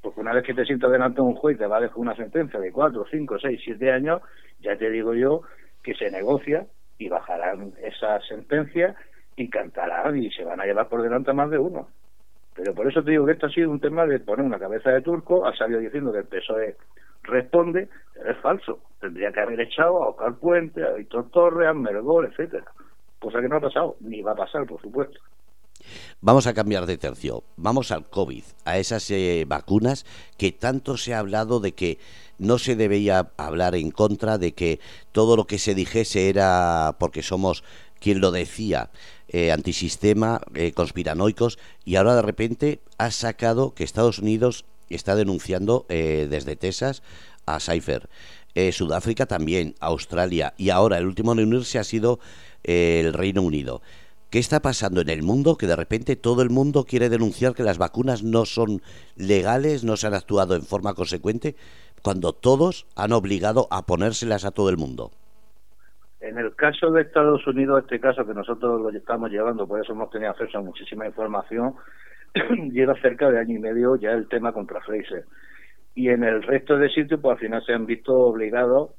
Porque 0.03 0.21
una 0.21 0.33
vez 0.33 0.45
que 0.45 0.55
te 0.55 0.65
sientas 0.65 0.91
delante 0.91 1.17
de 1.17 1.23
un 1.23 1.35
juez 1.35 1.57
y 1.57 1.59
te 1.59 1.67
va 1.67 1.77
a 1.77 1.81
dejar 1.81 1.99
una 1.99 2.17
sentencia 2.17 2.59
de 2.59 2.73
cuatro, 2.73 3.07
cinco, 3.11 3.39
seis, 3.39 3.61
siete 3.63 3.93
años, 3.93 4.21
ya 4.61 4.77
te 4.77 4.91
digo 4.91 5.15
yo 5.15 5.43
que 5.83 5.95
se 5.95 6.11
negocia 6.11 6.67
y 6.99 7.09
bajarán 7.09 7.73
esa 7.83 8.21
sentencia 8.23 8.97
y 9.37 9.49
cantarán 9.49 10.17
y 10.17 10.31
se 10.31 10.45
van 10.45 10.61
a 10.61 10.65
llevar 10.65 10.89
por 10.89 11.03
delante 11.03 11.33
más 11.33 11.51
de 11.51 11.59
uno. 11.59 11.89
Pero 12.55 12.75
por 12.75 12.87
eso 12.87 13.03
te 13.03 13.11
digo 13.11 13.27
que 13.27 13.33
esto 13.33 13.47
ha 13.47 13.51
sido 13.51 13.71
un 13.71 13.81
tema 13.81 14.07
de 14.07 14.21
poner 14.21 14.47
una 14.47 14.59
cabeza 14.59 14.91
de 14.91 15.03
turco, 15.03 15.47
ha 15.47 15.57
salido 15.57 15.81
diciendo 15.81 16.13
que 16.13 16.19
el 16.19 16.25
PSOE 16.27 16.77
responde, 17.25 17.89
pero 18.13 18.31
es 18.31 18.39
falso. 18.39 18.79
Tendría 19.01 19.33
que 19.33 19.41
haber 19.41 19.61
echado 19.61 20.03
a 20.03 20.09
Oscar 20.11 20.35
Puente, 20.37 20.85
a 20.85 20.93
Víctor 20.93 21.31
Torres, 21.31 21.69
a 21.69 21.75
Mergol, 21.75 22.27
etcétera. 22.27 22.65
Cosa 23.19 23.41
que 23.41 23.49
no 23.49 23.57
ha 23.57 23.61
pasado, 23.61 23.97
ni 24.01 24.23
va 24.23 24.33
a 24.33 24.37
pasar, 24.37 24.67
por 24.67 24.81
supuesto. 24.81 25.19
Vamos 26.21 26.47
a 26.47 26.55
cambiar 26.55 26.87
de 26.87 26.97
tercio. 26.97 27.43
Vamos 27.57 27.91
al 27.91 28.09
COVID, 28.09 28.45
a 28.65 28.79
esas 28.79 29.11
eh, 29.11 29.45
vacunas 29.47 30.07
que 30.39 30.53
tanto 30.53 30.97
se 30.97 31.15
ha 31.15 31.19
hablado 31.19 31.61
de 31.61 31.73
que 31.73 31.99
no 32.39 32.59
se 32.59 32.77
debía 32.77 33.31
hablar 33.37 33.75
en 33.75 33.91
contra, 33.91 34.39
de 34.39 34.53
que 34.53 34.81
todo 35.13 35.37
lo 35.37 35.45
que 35.45 35.59
se 35.59 35.75
dijese 35.75 36.29
era 36.29 36.97
porque 36.99 37.23
somos 37.23 37.63
quien 38.05 38.21
lo 38.21 38.33
decía, 38.33 38.91
eh, 39.29 39.51
antisistema, 39.51 40.43
eh, 40.55 40.73
conspiranoicos, 40.73 41.59
y 41.87 41.97
ahora 41.97 42.15
de 42.15 42.21
repente 42.21 42.81
ha 42.99 43.11
sacado 43.11 43.73
que 43.73 43.83
Estados 43.83 44.19
Unidos 44.19 44.67
está 44.91 45.17
denunciando 45.17 45.87
eh, 45.89 46.27
desde 46.29 46.55
Texas 46.55 47.03
a 47.47 47.61
Cypher. 47.61 48.11
Sudáfrica 48.73 49.27
también, 49.27 49.75
Australia, 49.81 50.55
y 50.57 50.71
ahora 50.71 50.99
el 50.99 51.07
último 51.07 51.33
en 51.33 51.41
unirse 51.41 51.81
ha 51.81 51.83
sido 51.83 52.21
el 52.63 53.13
Reino 53.13 53.43
Unido. 53.43 53.83
¿Qué 54.31 54.39
está 54.39 54.63
pasando 54.63 55.01
en 55.01 55.09
el 55.09 55.25
mundo? 55.25 55.57
Que 55.57 55.67
de 55.67 55.75
repente 55.75 56.15
todo 56.15 56.41
el 56.43 56.51
mundo 56.51 56.85
quiere 56.85 57.09
denunciar 57.09 57.55
que 57.55 57.65
las 57.65 57.79
vacunas 57.79 58.23
no 58.23 58.47
son 58.47 58.81
legales, 59.17 59.83
no 59.83 59.97
se 59.97 60.07
han 60.07 60.15
actuado 60.15 60.55
en 60.55 60.63
forma 60.63 60.95
consecuente, 60.95 61.57
cuando 62.03 62.33
todos 62.33 62.87
han 62.95 63.13
obligado 63.13 63.67
a 63.73 63.87
ponérselas 63.87 64.45
a 64.45 64.53
todo 64.53 64.69
el 64.69 64.77
mundo. 64.77 65.11
En 66.25 66.39
el 66.39 66.55
caso 66.55 66.91
de 66.91 67.03
Estados 67.03 67.47
Unidos, 67.47 67.83
este 67.83 68.01
caso 68.01 68.27
que 68.27 68.33
nosotros 68.33 68.81
lo 68.81 68.89
estamos 68.89 69.31
llevando, 69.31 69.67
por 69.67 69.83
eso 69.83 69.93
hemos 69.93 70.09
tenido 70.09 70.31
acceso 70.31 70.57
a 70.57 70.63
muchísima 70.63 71.07
información, 71.07 71.75
lleva 72.73 72.99
cerca 73.03 73.31
de 73.31 73.39
año 73.39 73.57
y 73.57 73.59
medio 73.59 73.97
ya 73.97 74.13
el 74.13 74.27
tema 74.27 74.53
contra 74.53 74.81
Fraser. 74.81 75.27
Y 75.95 76.09
en 76.09 76.25
el 76.25 76.43
resto 76.43 76.79
de 76.79 76.89
sitios, 76.89 77.21
pues 77.21 77.35
al 77.35 77.41
final 77.41 77.63
se 77.65 77.75
han 77.75 77.85
visto 77.85 78.15
obligados 78.15 78.93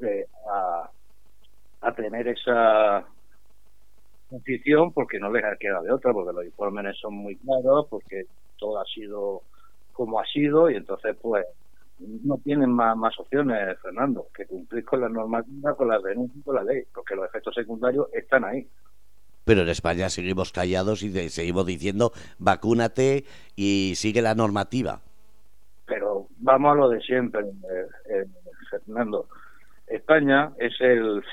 eh, 0.00 0.26
a, 0.52 0.90
a 1.82 1.94
tener 1.94 2.26
esa 2.26 3.06
posición 4.28 4.92
porque 4.92 5.20
no 5.20 5.30
les 5.30 5.44
ha 5.44 5.56
quedado 5.56 5.84
de 5.84 5.92
otra, 5.92 6.12
porque 6.12 6.32
los 6.34 6.44
informes 6.44 6.96
son 6.98 7.14
muy 7.14 7.36
claros, 7.36 7.86
porque 7.88 8.24
todo 8.58 8.80
ha 8.80 8.84
sido 8.84 9.42
como 9.92 10.18
ha 10.18 10.26
sido 10.26 10.68
y 10.70 10.74
entonces 10.74 11.16
pues 11.22 11.46
no 12.00 12.38
tienen 12.38 12.70
más, 12.70 12.96
más 12.96 13.18
opciones, 13.18 13.78
Fernando, 13.80 14.26
que 14.34 14.46
cumplir 14.46 14.84
con 14.84 15.00
la 15.00 15.08
normativa, 15.08 15.74
con 15.74 15.88
las 15.88 16.02
denuncias, 16.02 16.44
con 16.44 16.54
la 16.54 16.62
ley, 16.62 16.84
porque 16.94 17.16
los 17.16 17.26
efectos 17.26 17.54
secundarios 17.54 18.08
están 18.12 18.44
ahí. 18.44 18.66
Pero 19.44 19.62
en 19.62 19.68
España 19.68 20.10
seguimos 20.10 20.52
callados 20.52 21.02
y 21.02 21.10
seguimos 21.30 21.66
diciendo 21.66 22.12
vacúnate 22.38 23.24
y 23.56 23.94
sigue 23.96 24.20
la 24.20 24.34
normativa. 24.34 25.00
Pero 25.86 26.26
vamos 26.38 26.72
a 26.72 26.74
lo 26.74 26.88
de 26.90 27.00
siempre, 27.00 27.40
eh, 27.40 27.86
eh, 28.10 28.26
Fernando. 28.70 29.26
España 29.86 30.52
es 30.58 30.78
el 30.80 31.24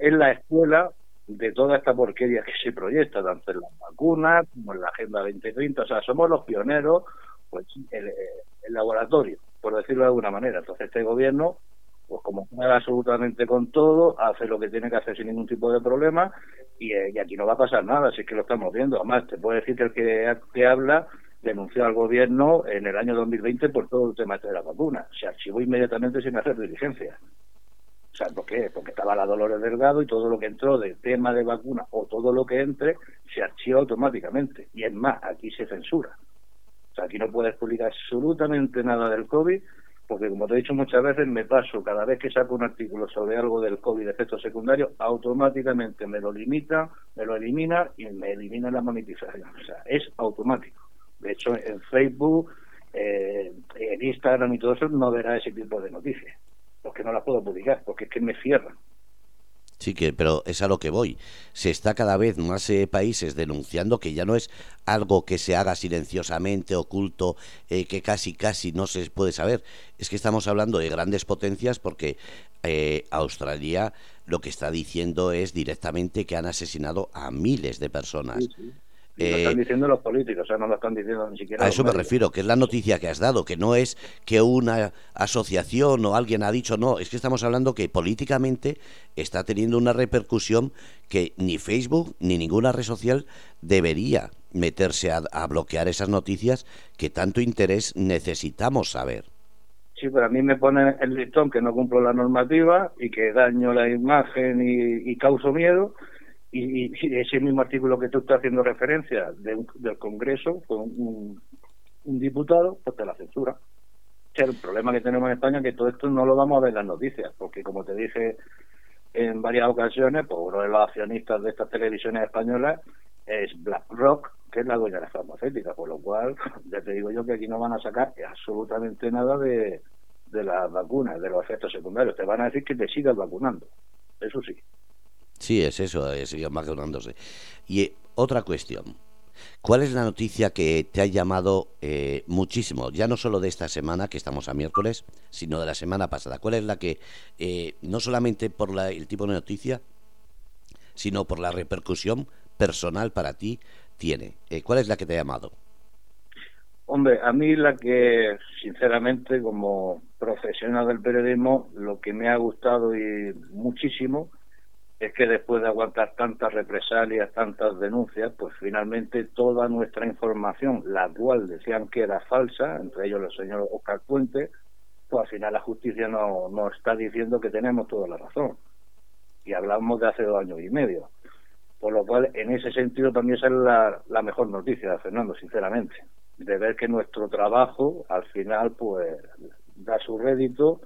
es 0.00 0.12
la 0.12 0.30
escuela 0.30 0.90
de 1.26 1.50
toda 1.52 1.76
esta 1.76 1.92
porquería 1.92 2.42
que 2.42 2.52
se 2.62 2.70
proyecta, 2.70 3.20
tanto 3.20 3.50
en 3.50 3.60
las 3.60 3.78
vacunas 3.80 4.46
como 4.54 4.72
en 4.72 4.80
la 4.80 4.88
Agenda 4.88 5.20
2030. 5.22 5.82
O 5.82 5.86
sea, 5.86 6.00
somos 6.02 6.30
los 6.30 6.44
pioneros, 6.44 7.02
pues 7.50 7.66
el 7.90 8.72
laboratorio 8.72 9.38
por 9.60 9.76
decirlo 9.76 10.02
de 10.02 10.08
alguna 10.08 10.30
manera. 10.30 10.60
Entonces 10.60 10.86
este 10.86 11.02
gobierno, 11.02 11.58
pues 12.08 12.22
como 12.22 12.46
juega 12.46 12.76
absolutamente 12.76 13.46
con 13.46 13.70
todo, 13.70 14.18
hace 14.20 14.46
lo 14.46 14.58
que 14.58 14.68
tiene 14.68 14.90
que 14.90 14.96
hacer 14.96 15.16
sin 15.16 15.28
ningún 15.28 15.46
tipo 15.46 15.72
de 15.72 15.80
problema 15.80 16.32
eh, 16.78 17.10
y, 17.14 17.18
aquí 17.18 17.36
no 17.36 17.46
va 17.46 17.54
a 17.54 17.58
pasar 17.58 17.84
nada, 17.84 18.08
así 18.08 18.24
que 18.24 18.34
lo 18.34 18.42
estamos 18.42 18.72
viendo. 18.72 18.96
Además, 18.96 19.26
te 19.26 19.38
puedo 19.38 19.58
decir 19.58 19.76
que 19.76 19.82
el 19.82 19.92
que, 19.92 20.36
que 20.52 20.66
habla 20.66 21.08
denunció 21.42 21.84
al 21.84 21.94
gobierno 21.94 22.66
en 22.66 22.86
el 22.86 22.96
año 22.96 23.14
2020 23.14 23.68
por 23.70 23.88
todo 23.88 24.10
el 24.10 24.16
tema 24.16 24.36
este 24.36 24.48
de 24.48 24.54
la 24.54 24.62
vacuna. 24.62 25.06
Se 25.18 25.26
archivó 25.26 25.60
inmediatamente 25.60 26.20
sin 26.20 26.36
hacer 26.36 26.56
diligencia. 26.56 27.18
O 28.12 28.16
sea, 28.16 28.28
¿por 28.28 28.46
qué? 28.46 28.70
Porque 28.72 28.90
estaba 28.90 29.14
la 29.14 29.26
Dolores 29.26 29.60
Delgado 29.60 30.00
y 30.00 30.06
todo 30.06 30.28
lo 30.28 30.38
que 30.38 30.46
entró 30.46 30.78
del 30.78 30.96
tema 31.00 31.34
de 31.34 31.44
vacuna 31.44 31.84
o 31.90 32.06
todo 32.06 32.32
lo 32.32 32.46
que 32.46 32.60
entre 32.60 32.96
se 33.34 33.42
archiva 33.42 33.80
automáticamente. 33.80 34.68
Y 34.72 34.84
es 34.84 34.92
más, 34.92 35.22
aquí 35.22 35.50
se 35.50 35.66
censura 35.66 36.16
aquí 37.02 37.18
no 37.18 37.30
puedes 37.30 37.56
publicar 37.56 37.92
absolutamente 37.92 38.82
nada 38.82 39.10
del 39.10 39.26
COVID, 39.26 39.60
porque 40.06 40.28
como 40.28 40.46
te 40.46 40.54
he 40.54 40.56
dicho 40.58 40.74
muchas 40.74 41.02
veces, 41.02 41.26
me 41.26 41.44
paso 41.44 41.82
cada 41.82 42.04
vez 42.04 42.18
que 42.18 42.30
saco 42.30 42.54
un 42.54 42.62
artículo 42.62 43.08
sobre 43.08 43.36
algo 43.36 43.60
del 43.60 43.78
COVID 43.78 44.04
de 44.04 44.10
efectos 44.12 44.40
secundarios, 44.40 44.90
automáticamente 44.98 46.06
me 46.06 46.20
lo 46.20 46.32
limita, 46.32 46.90
me 47.16 47.24
lo 47.24 47.34
elimina 47.34 47.90
y 47.96 48.06
me 48.06 48.32
elimina 48.32 48.70
la 48.70 48.80
monetización. 48.80 49.48
O 49.48 49.64
sea, 49.64 49.82
es 49.86 50.04
automático. 50.16 50.80
De 51.18 51.32
hecho, 51.32 51.56
en 51.56 51.80
Facebook, 51.80 52.52
eh, 52.92 53.52
en 53.74 54.02
Instagram 54.02 54.54
y 54.54 54.58
todo 54.58 54.74
eso 54.74 54.88
no 54.88 55.10
verá 55.10 55.36
ese 55.36 55.50
tipo 55.50 55.80
de 55.80 55.90
noticias, 55.90 56.38
porque 56.82 57.02
no 57.02 57.12
las 57.12 57.24
puedo 57.24 57.42
publicar, 57.42 57.82
porque 57.84 58.04
es 58.04 58.10
que 58.10 58.20
me 58.20 58.34
cierran. 58.42 58.76
Sí, 59.78 59.92
que, 59.92 60.12
pero 60.12 60.42
es 60.46 60.62
a 60.62 60.68
lo 60.68 60.78
que 60.78 60.90
voy. 60.90 61.18
Se 61.52 61.70
está 61.70 61.94
cada 61.94 62.16
vez 62.16 62.38
más 62.38 62.68
eh, 62.70 62.86
países 62.86 63.34
denunciando 63.34 64.00
que 64.00 64.14
ya 64.14 64.24
no 64.24 64.34
es 64.34 64.50
algo 64.86 65.24
que 65.24 65.38
se 65.38 65.54
haga 65.54 65.76
silenciosamente, 65.76 66.76
oculto, 66.76 67.36
eh, 67.68 67.84
que 67.84 68.00
casi, 68.00 68.32
casi 68.32 68.72
no 68.72 68.86
se 68.86 69.10
puede 69.10 69.32
saber. 69.32 69.62
Es 69.98 70.08
que 70.08 70.16
estamos 70.16 70.46
hablando 70.46 70.78
de 70.78 70.88
grandes 70.88 71.24
potencias 71.26 71.78
porque 71.78 72.16
eh, 72.62 73.06
Australia 73.10 73.92
lo 74.24 74.40
que 74.40 74.48
está 74.48 74.70
diciendo 74.70 75.32
es 75.32 75.52
directamente 75.52 76.24
que 76.24 76.36
han 76.36 76.46
asesinado 76.46 77.10
a 77.12 77.30
miles 77.30 77.78
de 77.78 77.90
personas. 77.90 78.48
Lo 79.16 79.36
están 79.36 79.52
eh, 79.52 79.56
diciendo 79.56 79.88
los 79.88 80.00
políticos, 80.00 80.44
o 80.44 80.46
sea, 80.46 80.58
no 80.58 80.66
lo 80.66 80.74
están 80.74 80.94
diciendo 80.94 81.28
ni 81.30 81.38
siquiera. 81.38 81.64
A 81.64 81.68
eso 81.68 81.84
me 81.84 81.92
refiero, 81.92 82.30
que 82.30 82.40
es 82.40 82.46
la 82.46 82.56
noticia 82.56 82.98
que 82.98 83.08
has 83.08 83.18
dado, 83.18 83.44
que 83.44 83.56
no 83.56 83.74
es 83.74 83.96
que 84.24 84.42
una 84.42 84.92
asociación 85.14 86.04
o 86.04 86.14
alguien 86.14 86.42
ha 86.42 86.52
dicho, 86.52 86.76
no, 86.76 86.98
es 86.98 87.08
que 87.08 87.16
estamos 87.16 87.42
hablando 87.44 87.74
que 87.74 87.88
políticamente 87.88 88.78
está 89.16 89.44
teniendo 89.44 89.78
una 89.78 89.92
repercusión 89.92 90.72
que 91.08 91.32
ni 91.36 91.58
Facebook 91.58 92.14
ni 92.20 92.38
ninguna 92.38 92.72
red 92.72 92.82
social 92.82 93.26
debería 93.62 94.30
meterse 94.52 95.10
a 95.12 95.46
bloquear 95.46 95.88
esas 95.88 96.08
noticias 96.08 96.66
que 96.96 97.10
tanto 97.10 97.40
interés 97.40 97.94
necesitamos 97.96 98.90
saber. 98.90 99.24
Sí, 99.98 100.10
pero 100.10 100.26
a 100.26 100.28
mí 100.28 100.42
me 100.42 100.56
pone 100.56 100.94
el 101.00 101.14
listón 101.14 101.50
que 101.50 101.62
no 101.62 101.72
cumplo 101.72 102.02
la 102.02 102.12
normativa 102.12 102.92
y 102.98 103.10
que 103.10 103.32
daño 103.32 103.72
la 103.72 103.88
imagen 103.88 104.60
y, 104.62 105.16
causo 105.16 105.52
miedo. 105.52 105.94
Y, 106.52 106.92
ese 107.18 107.40
mismo 107.40 107.60
artículo 107.60 107.98
que 107.98 108.08
tú 108.08 108.18
estás 108.18 108.38
haciendo 108.38 108.62
referencia 108.62 109.32
del 109.32 109.98
Congreso, 109.98 110.62
con 110.66 110.80
un, 110.80 111.42
diputado, 112.04 112.78
pues 112.84 112.96
te 112.96 113.04
la 113.04 113.14
censura. 113.14 113.52
O 113.52 114.34
sea, 114.34 114.46
el 114.46 114.54
problema 114.56 114.92
que 114.92 115.00
tenemos 115.00 115.26
en 115.26 115.34
España 115.34 115.58
es 115.58 115.64
que 115.64 115.72
todo 115.72 115.88
esto 115.88 116.08
no 116.08 116.24
lo 116.24 116.36
vamos 116.36 116.58
a 116.58 116.60
ver 116.60 116.68
en 116.70 116.76
las 116.76 116.86
noticias, 116.86 117.32
porque 117.36 117.62
como 117.62 117.84
te 117.84 117.94
dije 117.94 118.36
en 119.14 119.40
varias 119.40 119.68
ocasiones, 119.68 120.26
pues 120.26 120.38
uno 120.40 120.60
de 120.60 120.68
los 120.68 120.88
accionistas 120.88 121.42
de 121.42 121.50
estas 121.50 121.70
televisiones 121.70 122.24
españolas 122.24 122.80
es 123.26 123.50
BlackRock, 123.62 124.30
que 124.52 124.60
es 124.60 124.66
la 124.66 124.76
dueña 124.76 124.96
de 124.96 125.02
la 125.02 125.10
farmacéutica, 125.10 125.74
por 125.74 125.88
lo 125.88 125.98
cual 125.98 126.36
ya 126.70 126.80
te 126.80 126.92
digo 126.92 127.10
yo 127.10 127.24
que 127.24 127.32
aquí 127.32 127.48
no 127.48 127.58
van 127.58 127.72
a 127.72 127.78
sacar 127.78 128.12
absolutamente 128.28 129.10
nada 129.10 129.36
de, 129.38 129.80
de 130.26 130.44
las 130.44 130.70
vacunas, 130.70 131.20
de 131.20 131.30
los 131.30 131.42
efectos 131.44 131.72
secundarios. 131.72 132.16
Te 132.16 132.24
van 132.24 132.40
a 132.40 132.44
decir 132.44 132.62
que 132.64 132.74
te 132.74 132.86
sigas 132.88 133.16
vacunando, 133.16 133.66
eso 134.20 134.40
sí. 134.42 134.56
Sí, 135.38 135.62
es 135.62 135.80
eso, 135.80 136.12
es 136.12 136.30
sigan 136.30 136.54
vacunándose. 136.54 137.14
Y 137.66 137.82
eh, 137.82 137.94
otra 138.14 138.42
cuestión, 138.42 138.96
¿cuál 139.60 139.82
es 139.82 139.92
la 139.92 140.02
noticia 140.02 140.50
que 140.50 140.86
te 140.90 141.00
ha 141.00 141.06
llamado 141.06 141.68
eh, 141.80 142.24
muchísimo, 142.26 142.90
ya 142.90 143.06
no 143.06 143.16
solo 143.16 143.40
de 143.40 143.48
esta 143.48 143.68
semana, 143.68 144.08
que 144.08 144.16
estamos 144.16 144.48
a 144.48 144.54
miércoles, 144.54 145.04
sino 145.30 145.60
de 145.60 145.66
la 145.66 145.74
semana 145.74 146.08
pasada? 146.08 146.38
¿Cuál 146.38 146.54
es 146.54 146.64
la 146.64 146.78
que, 146.78 146.98
eh, 147.38 147.74
no 147.82 148.00
solamente 148.00 148.50
por 148.50 148.74
la, 148.74 148.90
el 148.90 149.06
tipo 149.06 149.26
de 149.26 149.34
noticia, 149.34 149.80
sino 150.94 151.26
por 151.26 151.38
la 151.38 151.52
repercusión 151.52 152.26
personal 152.56 153.12
para 153.12 153.34
ti 153.34 153.60
tiene? 153.98 154.34
Eh, 154.50 154.62
¿Cuál 154.62 154.78
es 154.78 154.88
la 154.88 154.96
que 154.96 155.06
te 155.06 155.14
ha 155.14 155.18
llamado? 155.18 155.52
Hombre, 156.86 157.20
a 157.20 157.32
mí 157.32 157.56
la 157.56 157.76
que, 157.76 158.38
sinceramente, 158.62 159.42
como 159.42 160.02
profesional 160.18 160.86
del 160.86 161.00
periodismo, 161.00 161.68
lo 161.74 162.00
que 162.00 162.12
me 162.12 162.28
ha 162.28 162.36
gustado 162.36 162.96
y 162.96 163.34
muchísimo 163.50 164.30
es 164.98 165.12
que 165.12 165.26
después 165.26 165.62
de 165.62 165.68
aguantar 165.68 166.14
tantas 166.16 166.52
represalias, 166.54 167.30
tantas 167.32 167.78
denuncias, 167.78 168.32
pues 168.38 168.54
finalmente 168.58 169.24
toda 169.24 169.68
nuestra 169.68 170.06
información, 170.06 170.82
la 170.86 171.08
cual 171.08 171.48
decían 171.48 171.88
que 171.88 172.00
era 172.00 172.20
falsa, 172.20 172.76
entre 172.76 173.06
ellos 173.06 173.22
el 173.22 173.36
señor 173.36 173.68
Oscar 173.70 174.00
Puente, 174.06 174.50
pues 175.08 175.24
al 175.24 175.28
final 175.28 175.52
la 175.52 175.60
justicia 175.60 176.08
nos 176.08 176.50
no 176.50 176.68
está 176.68 176.96
diciendo 176.96 177.40
que 177.40 177.50
tenemos 177.50 177.88
toda 177.88 178.08
la 178.08 178.16
razón. 178.16 178.56
Y 179.44 179.52
hablamos 179.52 180.00
de 180.00 180.08
hace 180.08 180.22
dos 180.22 180.40
años 180.40 180.60
y 180.60 180.70
medio. 180.70 181.10
Por 181.78 181.92
lo 181.92 182.04
cual, 182.06 182.30
en 182.32 182.50
ese 182.52 182.72
sentido, 182.72 183.12
también 183.12 183.36
es 183.36 183.50
la, 183.50 184.02
la 184.08 184.22
mejor 184.22 184.48
noticia, 184.48 184.98
Fernando, 184.98 185.34
sinceramente, 185.34 185.94
de 186.38 186.56
ver 186.56 186.74
que 186.74 186.88
nuestro 186.88 187.28
trabajo, 187.28 188.06
al 188.08 188.24
final, 188.26 188.72
pues 188.72 189.06
da 189.76 189.98
su 189.98 190.18
rédito 190.18 190.80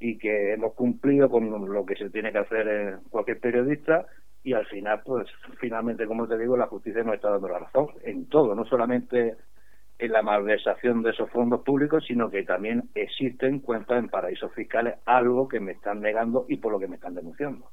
y 0.00 0.18
que 0.18 0.52
hemos 0.52 0.74
cumplido 0.74 1.28
con 1.28 1.72
lo 1.72 1.84
que 1.84 1.96
se 1.96 2.10
tiene 2.10 2.32
que 2.32 2.38
hacer 2.38 2.98
cualquier 3.10 3.40
periodista 3.40 4.06
y 4.42 4.52
al 4.52 4.66
final, 4.66 5.02
pues 5.04 5.28
finalmente, 5.60 6.06
como 6.06 6.26
te 6.26 6.38
digo, 6.38 6.56
la 6.56 6.68
justicia 6.68 7.02
nos 7.02 7.16
está 7.16 7.30
dando 7.30 7.48
la 7.48 7.58
razón 7.58 7.88
en 8.02 8.26
todo, 8.28 8.54
no 8.54 8.64
solamente 8.64 9.36
en 9.98 10.12
la 10.12 10.22
malversación 10.22 11.02
de 11.02 11.10
esos 11.10 11.28
fondos 11.30 11.62
públicos, 11.62 12.04
sino 12.06 12.30
que 12.30 12.44
también 12.44 12.88
existen 12.94 13.58
cuentas 13.58 13.98
en 13.98 14.08
paraísos 14.08 14.52
fiscales, 14.54 14.94
algo 15.06 15.48
que 15.48 15.58
me 15.58 15.72
están 15.72 16.00
negando 16.00 16.46
y 16.48 16.58
por 16.58 16.72
lo 16.72 16.78
que 16.78 16.86
me 16.86 16.96
están 16.96 17.14
denunciando. 17.14 17.68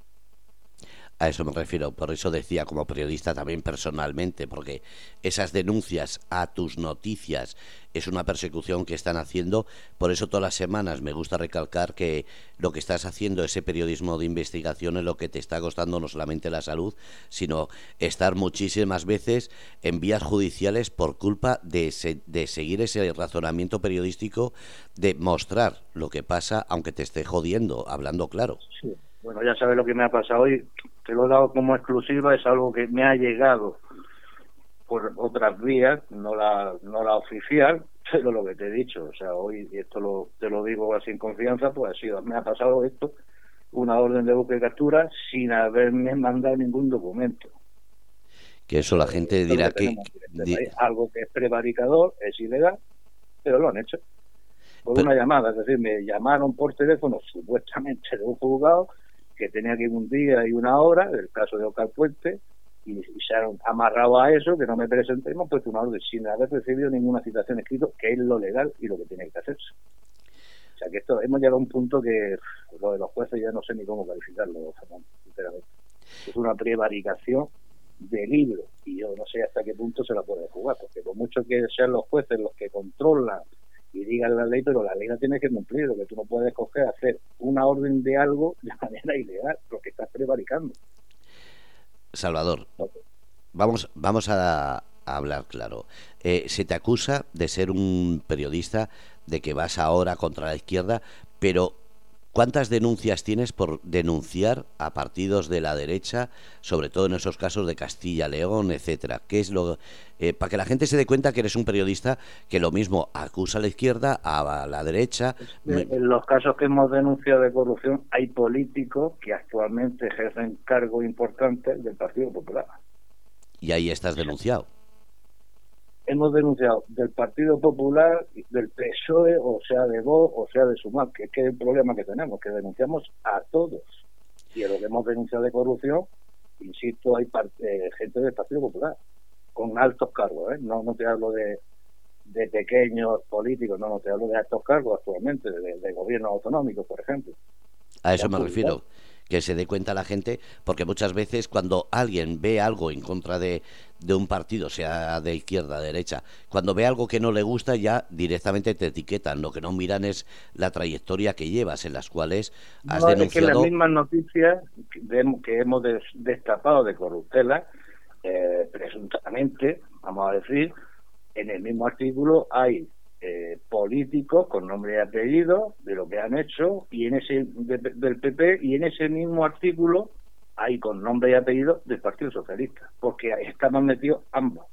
A 1.17 1.29
eso 1.29 1.45
me 1.45 1.53
refiero, 1.53 1.93
por 1.93 2.11
eso 2.11 2.29
decía 2.29 2.65
como 2.65 2.85
periodista 2.85 3.33
también 3.33 3.61
personalmente, 3.61 4.49
porque 4.49 4.81
esas 5.23 5.53
denuncias 5.53 6.19
a 6.29 6.53
tus 6.53 6.77
noticias 6.77 7.55
es 7.93 8.07
una 8.07 8.25
persecución 8.25 8.83
que 8.83 8.95
están 8.95 9.15
haciendo, 9.15 9.65
por 9.97 10.11
eso 10.11 10.27
todas 10.27 10.41
las 10.41 10.55
semanas 10.55 11.01
me 11.01 11.13
gusta 11.13 11.37
recalcar 11.37 11.95
que 11.95 12.25
lo 12.57 12.73
que 12.73 12.79
estás 12.79 13.05
haciendo, 13.05 13.45
ese 13.45 13.61
periodismo 13.61 14.17
de 14.17 14.25
investigación, 14.25 14.97
es 14.97 15.03
lo 15.05 15.15
que 15.15 15.29
te 15.29 15.39
está 15.39 15.61
costando 15.61 16.01
no 16.01 16.09
solamente 16.09 16.49
la 16.49 16.61
salud, 16.61 16.95
sino 17.29 17.69
estar 17.99 18.35
muchísimas 18.35 19.05
veces 19.05 19.51
en 19.83 20.01
vías 20.01 20.21
judiciales 20.21 20.89
por 20.89 21.17
culpa 21.17 21.61
de, 21.63 21.93
de 22.25 22.47
seguir 22.47 22.81
ese 22.81 23.13
razonamiento 23.13 23.79
periodístico, 23.79 24.51
de 24.97 25.13
mostrar 25.13 25.83
lo 25.93 26.09
que 26.09 26.23
pasa, 26.23 26.65
aunque 26.67 26.91
te 26.91 27.03
esté 27.03 27.23
jodiendo, 27.23 27.87
hablando 27.87 28.27
claro. 28.27 28.59
Sí. 28.81 28.93
Bueno, 29.25 29.41
ya 29.43 29.55
sabes 29.55 29.75
lo 29.75 29.83
que 29.83 29.95
me 29.95 30.03
ha 30.03 30.09
pasado 30.09 30.41
hoy. 30.41 30.63
Te 31.05 31.13
lo 31.13 31.25
he 31.25 31.29
dado 31.29 31.51
como 31.51 31.75
exclusiva, 31.75 32.33
es 32.33 32.45
algo 32.45 32.73
que 32.73 32.87
me 32.87 33.03
ha 33.03 33.15
llegado 33.15 33.79
por 34.87 35.13
otras 35.17 35.59
vías, 35.61 35.99
no 36.09 36.35
la, 36.35 36.75
no 36.83 37.03
la 37.03 37.15
oficial, 37.15 37.83
pero 38.11 38.31
lo 38.31 38.45
que 38.45 38.55
te 38.55 38.67
he 38.67 38.71
dicho, 38.71 39.05
o 39.05 39.13
sea, 39.13 39.33
hoy, 39.33 39.67
y 39.71 39.77
esto 39.77 39.99
lo, 39.99 40.29
te 40.39 40.49
lo 40.49 40.63
digo 40.63 40.95
en 41.05 41.17
confianza, 41.17 41.71
pues 41.71 41.91
ha 41.91 41.99
sido, 41.99 42.21
me 42.21 42.35
ha 42.35 42.43
pasado 42.43 42.83
esto, 42.83 43.13
una 43.71 43.99
orden 43.99 44.25
de 44.25 44.33
búsqueda 44.33 44.57
y 44.57 44.61
captura 44.61 45.09
sin 45.31 45.51
haberme 45.51 46.15
mandado 46.15 46.55
ningún 46.57 46.89
documento. 46.89 47.49
Que 48.67 48.79
eso 48.79 48.97
la 48.97 49.07
gente 49.07 49.45
dirá 49.45 49.71
que... 49.71 49.95
Este 50.33 50.71
algo 50.77 51.11
que 51.11 51.21
es 51.21 51.29
prevaricador, 51.29 52.15
es 52.19 52.39
ilegal, 52.39 52.77
pero 53.43 53.59
lo 53.59 53.69
han 53.69 53.77
hecho. 53.77 53.97
Por 54.83 54.99
una 54.99 55.15
llamada, 55.15 55.51
es 55.51 55.57
decir, 55.57 55.79
me 55.79 56.03
llamaron 56.03 56.55
por 56.55 56.73
teléfono 56.73 57.19
supuestamente 57.31 58.17
de 58.17 58.23
un 58.23 58.35
juzgado 58.35 58.87
que 59.35 59.49
tenía 59.49 59.75
que 59.75 59.83
ir 59.83 59.89
un 59.89 60.09
día 60.09 60.47
y 60.47 60.51
una 60.51 60.79
hora, 60.79 61.09
del 61.09 61.29
caso 61.29 61.57
de 61.57 61.65
Ocal 61.65 61.89
Puente, 61.89 62.39
y, 62.85 63.01
se 63.03 63.35
han 63.35 63.57
amarrado 63.65 64.19
a 64.19 64.31
eso, 64.31 64.57
que 64.57 64.65
no 64.65 64.75
me 64.75 64.87
presentemos, 64.87 65.49
pues 65.49 65.65
una 65.65 65.81
orden 65.81 65.99
sin 66.01 66.27
haber 66.27 66.49
recibido 66.49 66.89
ninguna 66.89 67.21
citación 67.21 67.59
escrita, 67.59 67.87
que 67.97 68.13
es 68.13 68.19
lo 68.19 68.39
legal 68.39 68.71
y 68.79 68.87
lo 68.87 68.97
que 68.97 69.05
tiene 69.05 69.29
que 69.29 69.39
hacerse. 69.39 69.73
O 70.75 70.77
sea 70.77 70.89
que 70.89 70.97
esto 70.97 71.21
hemos 71.21 71.39
llegado 71.39 71.55
a 71.55 71.59
un 71.59 71.67
punto 71.67 72.01
que 72.01 72.37
lo 72.79 72.91
de 72.91 72.99
los 72.99 73.09
jueces 73.11 73.41
ya 73.41 73.51
no 73.51 73.61
sé 73.63 73.73
ni 73.73 73.85
cómo 73.85 74.05
calificarlo, 74.05 74.73
sinceramente. 75.23 75.67
Es 76.27 76.35
una 76.35 76.53
prevaricación 76.53 77.47
de 77.99 78.27
libro 78.27 78.63
y 78.83 78.99
yo 78.99 79.15
no 79.15 79.25
sé 79.25 79.41
hasta 79.41 79.63
qué 79.63 79.73
punto 79.73 80.03
se 80.03 80.13
la 80.13 80.21
puede 80.21 80.47
jugar, 80.49 80.75
porque 80.79 81.01
por 81.01 81.15
mucho 81.15 81.43
que 81.47 81.65
sean 81.75 81.91
los 81.91 82.05
jueces 82.05 82.39
los 82.39 82.53
que 82.55 82.69
controlan 82.69 83.39
y 83.95 84.03
digan 84.03 84.35
la 84.35 84.45
ley, 84.45 84.61
pero 84.61 84.83
la 84.83 84.93
ley 84.95 85.07
la 85.07 85.15
tiene 85.15 85.39
que 85.39 85.49
cumplir, 85.49 85.87
lo 85.87 85.95
que 85.95 86.05
tú 86.05 86.15
no 86.15 86.25
puedes 86.25 86.53
coger 86.53 86.87
hacer 86.87 87.17
una 87.39 87.65
orden 87.65 88.03
de 88.03 88.17
algo 88.17 88.57
de 88.61 88.71
manera 88.81 89.17
ilegal, 89.17 89.57
porque 89.69 89.89
estás 89.89 90.09
prevaricando. 90.11 90.73
Salvador, 92.11 92.67
vamos, 93.53 93.89
vamos 93.95 94.27
a, 94.29 94.83
hablar 95.05 95.45
claro. 95.45 95.85
Eh, 96.23 96.45
se 96.47 96.65
te 96.65 96.73
acusa 96.73 97.25
de 97.33 97.47
ser 97.47 97.71
un 97.71 98.21
periodista, 98.27 98.89
de 99.27 99.39
que 99.39 99.53
vas 99.53 99.77
ahora 99.77 100.17
contra 100.17 100.47
la 100.47 100.55
izquierda, 100.55 101.01
pero 101.39 101.73
¿Cuántas 102.35 102.69
denuncias 102.69 103.23
tienes 103.23 103.53
por 103.53 103.79
denunciar 103.83 104.65
a 104.77 104.93
partidos 104.93 105.47
de 105.47 105.61
la 105.61 105.73
derecha, 105.73 106.27
sobre 106.59 106.89
todo 106.89 107.05
en 107.05 107.13
esos 107.13 107.37
casos 107.37 107.65
de 107.65 107.77
Castilla, 107.77 108.27
León, 108.27 108.71
etcétera? 108.71 109.21
¿Qué 109.25 109.39
es 109.39 109.51
lo 109.51 109.77
eh, 110.19 110.33
para 110.33 110.49
que 110.49 110.57
la 110.57 110.65
gente 110.65 110.85
se 110.85 110.97
dé 110.97 111.05
cuenta 111.05 111.31
que 111.31 111.39
eres 111.39 111.55
un 111.55 111.63
periodista 111.63 112.17
que 112.49 112.59
lo 112.59 112.71
mismo 112.71 113.07
acusa 113.13 113.59
a 113.59 113.61
la 113.61 113.67
izquierda, 113.67 114.19
a 114.21 114.67
la 114.67 114.83
derecha? 114.83 115.37
En 115.65 116.09
los 116.09 116.25
casos 116.25 116.57
que 116.57 116.65
hemos 116.65 116.91
denunciado 116.91 117.39
de 117.39 117.53
corrupción 117.53 118.03
hay 118.11 118.27
políticos 118.27 119.13
que 119.21 119.33
actualmente 119.33 120.07
ejercen 120.07 120.57
cargos 120.65 121.05
importantes 121.05 121.81
del 121.81 121.95
Partido 121.95 122.33
Popular. 122.33 122.65
Y 123.61 123.71
ahí 123.71 123.89
estás 123.89 124.17
denunciado 124.17 124.67
hemos 126.07 126.33
denunciado 126.33 126.83
del 126.87 127.09
Partido 127.09 127.59
Popular, 127.59 128.25
del 128.49 128.69
PSOE, 128.69 129.37
o 129.39 129.59
sea 129.67 129.85
de 129.87 130.01
Vox, 130.01 130.33
o 130.37 130.47
sea 130.51 130.65
de 130.65 130.75
Sumar, 130.75 131.11
que 131.11 131.23
es 131.23 131.31
que 131.31 131.41
el 131.41 131.57
problema 131.57 131.95
que 131.95 132.03
tenemos, 132.03 132.39
que 132.39 132.49
denunciamos 132.49 133.11
a 133.23 133.41
todos. 133.51 133.81
Y 134.53 134.63
en 134.63 134.73
lo 134.73 134.79
que 134.79 134.85
hemos 134.85 135.05
denunciado 135.05 135.43
de 135.43 135.51
corrupción, 135.51 136.05
insisto, 136.59 137.17
hay 137.17 137.27
eh, 137.59 137.89
gente 137.97 138.19
del 138.19 138.33
Partido 138.33 138.61
Popular, 138.61 138.95
con 139.53 139.77
altos 139.77 140.11
cargos, 140.11 140.53
¿eh? 140.53 140.57
no, 140.61 140.83
no 140.83 140.93
te 140.95 141.05
hablo 141.05 141.31
de, 141.31 141.59
de 142.25 142.47
pequeños 142.49 143.21
políticos, 143.29 143.79
no, 143.79 143.89
no 143.89 143.99
te 143.99 144.09
hablo 144.09 144.27
de 144.27 144.37
altos 144.37 144.63
cargos 144.63 144.99
actualmente, 144.99 145.49
de, 145.49 145.79
de 145.79 145.93
gobiernos 145.93 146.31
autonómicos, 146.31 146.85
por 146.85 146.99
ejemplo. 146.99 147.33
A 148.03 148.13
eso 148.13 148.29
me 148.29 148.39
refiero 148.39 148.83
que 149.27 149.41
se 149.41 149.55
dé 149.55 149.65
cuenta 149.65 149.93
la 149.93 150.03
gente, 150.03 150.39
porque 150.63 150.85
muchas 150.85 151.13
veces 151.13 151.47
cuando 151.47 151.87
alguien 151.91 152.41
ve 152.41 152.61
algo 152.61 152.91
en 152.91 153.01
contra 153.01 153.39
de, 153.39 153.63
de 153.99 154.13
un 154.13 154.27
partido, 154.27 154.69
sea 154.69 155.21
de 155.21 155.35
izquierda, 155.35 155.79
de 155.79 155.87
derecha, 155.87 156.23
cuando 156.49 156.73
ve 156.73 156.85
algo 156.85 157.07
que 157.07 157.19
no 157.19 157.31
le 157.31 157.43
gusta 157.43 157.75
ya 157.75 158.05
directamente 158.09 158.75
te 158.75 158.87
etiquetan. 158.87 159.41
Lo 159.41 159.51
que 159.51 159.61
no 159.61 159.71
miran 159.71 160.05
es 160.05 160.25
la 160.53 160.71
trayectoria 160.71 161.33
que 161.33 161.49
llevas, 161.49 161.85
en 161.85 161.93
las 161.93 162.09
cuales 162.09 162.53
has 162.87 163.05
denunciado... 163.05 163.23
Es 163.25 163.33
que 163.33 163.41
las 163.41 163.63
mismas 163.63 163.89
noticias 163.89 164.63
que 165.43 165.59
hemos 165.59 165.83
destapado 166.13 166.83
de 166.83 166.95
corruptela 166.95 167.67
eh, 168.23 168.67
presuntamente, 168.71 169.81
vamos 170.01 170.29
a 170.29 170.33
decir, 170.33 170.73
en 171.35 171.49
el 171.49 171.61
mismo 171.61 171.85
artículo 171.85 172.47
hay 172.49 172.87
eh, 173.21 173.59
políticos 173.69 174.47
con 174.47 174.67
nombre 174.67 174.95
y 174.95 174.99
apellido 174.99 175.75
de 175.79 175.95
lo 175.95 176.07
que 176.07 176.19
han 176.19 176.37
hecho 176.37 176.87
y 176.89 177.07
en 177.07 177.15
ese 177.15 177.45
del 177.45 178.19
PP 178.19 178.59
y 178.61 178.75
en 178.75 178.83
ese 178.83 179.09
mismo 179.09 179.45
artículo 179.45 180.09
hay 180.55 180.79
con 180.79 181.01
nombre 181.01 181.31
y 181.31 181.33
apellido 181.33 181.81
del 181.85 181.99
Partido 181.99 182.31
Socialista, 182.31 182.89
porque 182.99 183.31
estaban 183.41 183.85
metidos 183.85 184.21
ambos. 184.31 184.65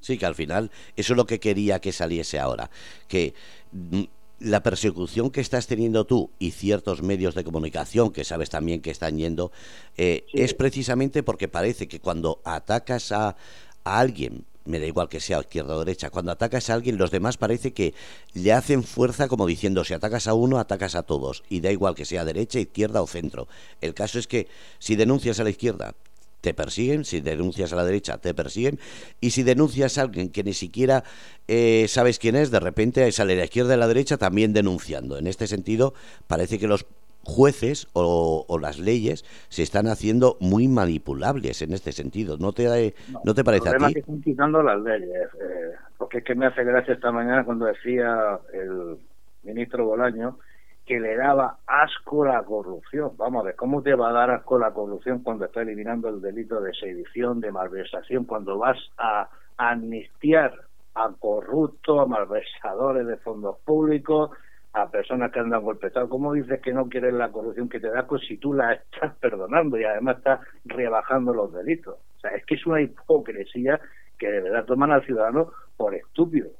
Sí, 0.00 0.16
que 0.16 0.26
al 0.26 0.34
final 0.34 0.70
eso 0.96 1.12
es 1.12 1.16
lo 1.16 1.26
que 1.26 1.40
quería 1.40 1.80
que 1.80 1.92
saliese 1.92 2.38
ahora, 2.38 2.70
que 3.08 3.34
mm, 3.72 4.04
la 4.40 4.62
persecución 4.62 5.30
que 5.30 5.40
estás 5.40 5.66
teniendo 5.66 6.06
tú 6.06 6.30
y 6.38 6.52
ciertos 6.52 7.02
medios 7.02 7.34
de 7.34 7.42
comunicación 7.42 8.12
que 8.12 8.24
sabes 8.24 8.50
también 8.50 8.80
que 8.80 8.90
están 8.90 9.18
yendo 9.18 9.50
eh, 9.96 10.24
es 10.32 10.54
precisamente 10.54 11.24
porque 11.24 11.48
parece 11.48 11.88
que 11.88 11.98
cuando 11.98 12.40
atacas 12.44 13.10
a, 13.10 13.36
a 13.84 13.98
alguien 13.98 14.44
me 14.68 14.78
da 14.78 14.86
igual 14.86 15.08
que 15.08 15.20
sea 15.20 15.40
izquierda 15.40 15.74
o 15.74 15.78
derecha, 15.80 16.10
cuando 16.10 16.32
atacas 16.32 16.70
a 16.70 16.74
alguien, 16.74 16.98
los 16.98 17.10
demás 17.10 17.36
parece 17.36 17.72
que 17.72 17.94
le 18.34 18.52
hacen 18.52 18.84
fuerza 18.84 19.28
como 19.28 19.46
diciendo, 19.46 19.84
si 19.84 19.94
atacas 19.94 20.28
a 20.28 20.34
uno, 20.34 20.58
atacas 20.58 20.94
a 20.94 21.02
todos, 21.02 21.42
y 21.48 21.60
da 21.60 21.72
igual 21.72 21.94
que 21.94 22.04
sea 22.04 22.24
derecha, 22.24 22.60
izquierda 22.60 23.02
o 23.02 23.06
centro. 23.06 23.48
El 23.80 23.94
caso 23.94 24.18
es 24.18 24.26
que 24.26 24.46
si 24.78 24.96
denuncias 24.96 25.40
a 25.40 25.44
la 25.44 25.50
izquierda, 25.50 25.94
te 26.40 26.54
persiguen, 26.54 27.04
si 27.04 27.20
denuncias 27.20 27.72
a 27.72 27.76
la 27.76 27.84
derecha, 27.84 28.18
te 28.18 28.32
persiguen, 28.34 28.78
y 29.20 29.30
si 29.30 29.42
denuncias 29.42 29.98
a 29.98 30.02
alguien 30.02 30.30
que 30.30 30.44
ni 30.44 30.54
siquiera 30.54 31.02
eh, 31.48 31.86
sabes 31.88 32.18
quién 32.18 32.36
es, 32.36 32.50
de 32.50 32.60
repente 32.60 33.10
sale 33.10 33.36
la 33.36 33.44
izquierda 33.44 33.74
y 33.74 33.78
la 33.78 33.88
derecha 33.88 34.16
también 34.18 34.52
denunciando. 34.52 35.18
En 35.18 35.26
este 35.26 35.46
sentido, 35.46 35.94
parece 36.26 36.58
que 36.58 36.68
los 36.68 36.86
jueces 37.28 37.86
o, 37.92 38.58
las 38.60 38.78
leyes 38.78 39.24
se 39.48 39.62
están 39.62 39.86
haciendo 39.86 40.36
muy 40.40 40.66
manipulables 40.66 41.62
en 41.62 41.72
este 41.72 41.92
sentido. 41.92 42.38
¿No 42.38 42.52
te, 42.52 42.94
no, 43.22 43.34
te 43.34 43.44
parece 43.44 43.68
el 43.68 43.84
a 43.84 43.86
ti? 43.86 43.94
que 43.94 44.00
están 44.00 44.22
quitando 44.22 44.62
las 44.62 44.80
leyes, 44.80 45.28
eh, 45.40 45.74
porque 45.96 46.18
es 46.18 46.24
que 46.24 46.34
me 46.34 46.46
hace 46.46 46.64
gracia 46.64 46.94
esta 46.94 47.12
mañana 47.12 47.44
cuando 47.44 47.66
decía 47.66 48.40
el 48.52 48.96
ministro 49.44 49.84
Bolaño 49.84 50.38
que 50.86 50.98
le 50.98 51.16
daba 51.16 51.58
asco 51.66 52.24
la 52.24 52.42
corrupción. 52.42 53.12
Vamos 53.18 53.42
a 53.42 53.46
ver, 53.46 53.56
¿cómo 53.56 53.82
te 53.82 53.94
va 53.94 54.08
a 54.08 54.12
dar 54.12 54.30
asco 54.30 54.58
la 54.58 54.72
corrupción 54.72 55.22
cuando 55.22 55.44
está 55.44 55.60
eliminando 55.60 56.08
el 56.08 56.22
delito 56.22 56.60
de 56.62 56.72
sedición, 56.72 57.40
de 57.40 57.52
malversación, 57.52 58.24
cuando 58.24 58.56
vas 58.56 58.78
a 58.96 59.28
amnistiar 59.58 60.54
a 60.94 61.10
corruptos, 61.20 62.00
a 62.00 62.06
malversadores 62.06 63.06
de 63.06 63.18
fondos 63.18 63.58
públicos, 63.66 64.30
a 64.82 64.90
personas 64.90 65.30
que 65.32 65.40
andan 65.40 65.62
golpeadas? 65.62 66.08
¿Cómo 66.08 66.32
dices 66.32 66.60
que 66.60 66.72
no 66.72 66.88
quieres 66.88 67.14
la 67.14 67.30
corrupción 67.30 67.68
que 67.68 67.80
te 67.80 67.88
da 67.88 68.00
asco 68.00 68.18
si 68.18 68.36
tú 68.36 68.54
la 68.54 68.72
estás 68.74 69.14
perdonando 69.16 69.78
y 69.78 69.84
además 69.84 70.18
estás 70.18 70.40
rebajando 70.64 71.34
los 71.34 71.52
delitos? 71.52 71.96
O 72.16 72.20
sea, 72.20 72.30
es 72.30 72.44
que 72.44 72.54
es 72.54 72.66
una 72.66 72.80
hipocresía 72.80 73.80
que 74.18 74.28
de 74.28 74.40
verdad 74.40 74.64
toman 74.64 74.90
al 74.90 75.04
ciudadano 75.04 75.52
por 75.76 75.94
estúpido. 75.94 76.50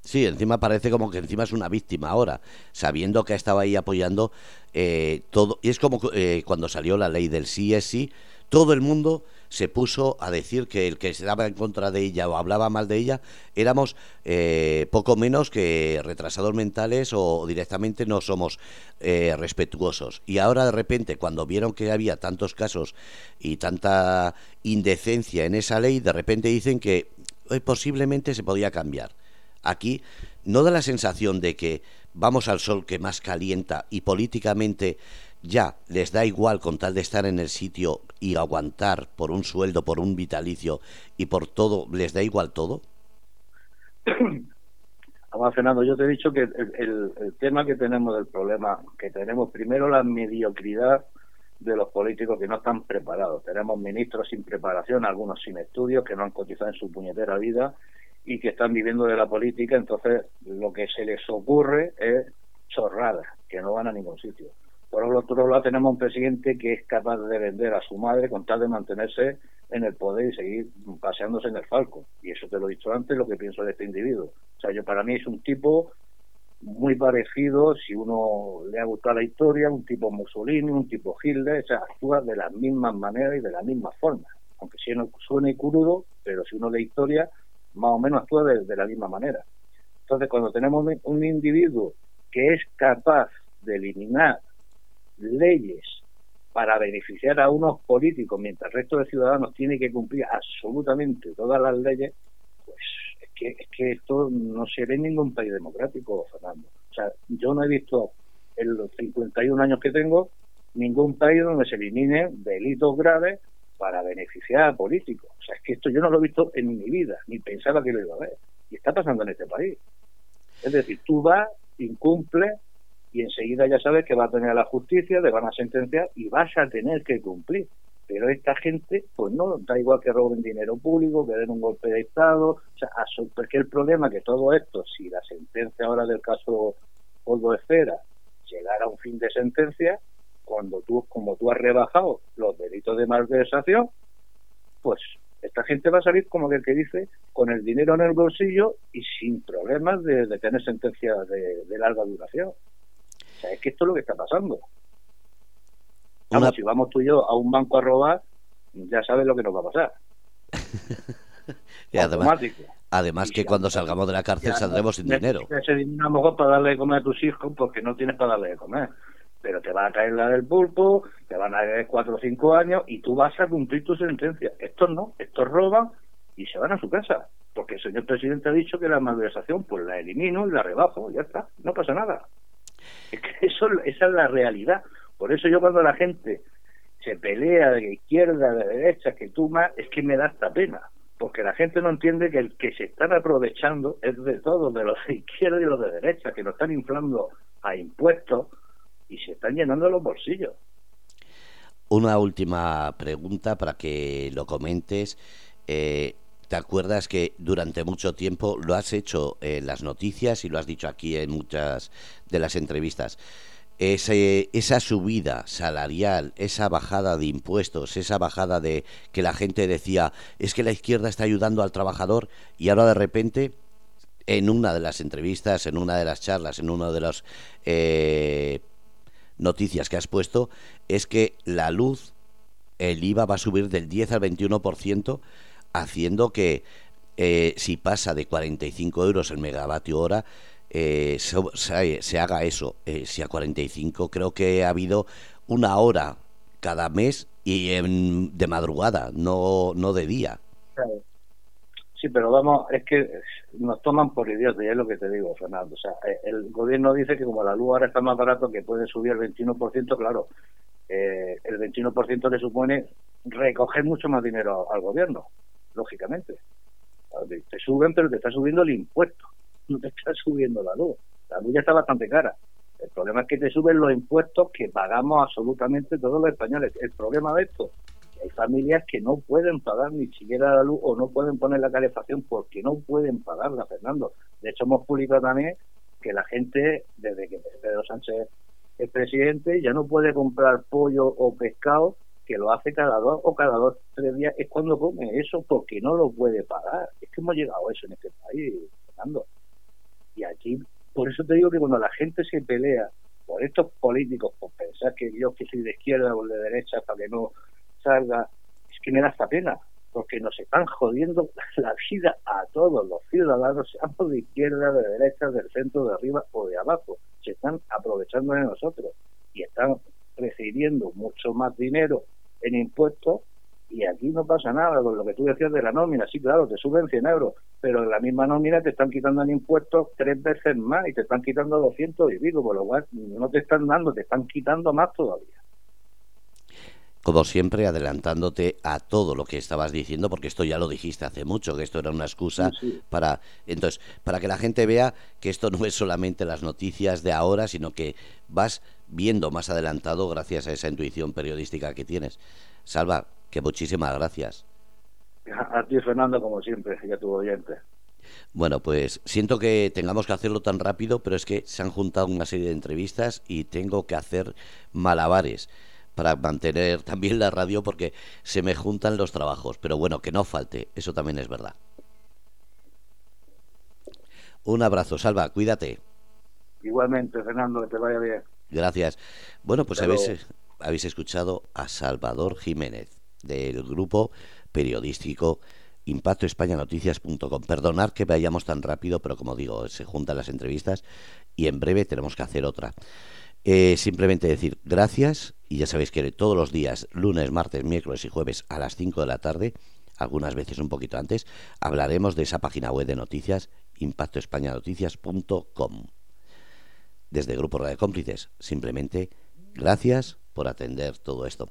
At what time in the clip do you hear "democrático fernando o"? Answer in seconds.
105.52-106.94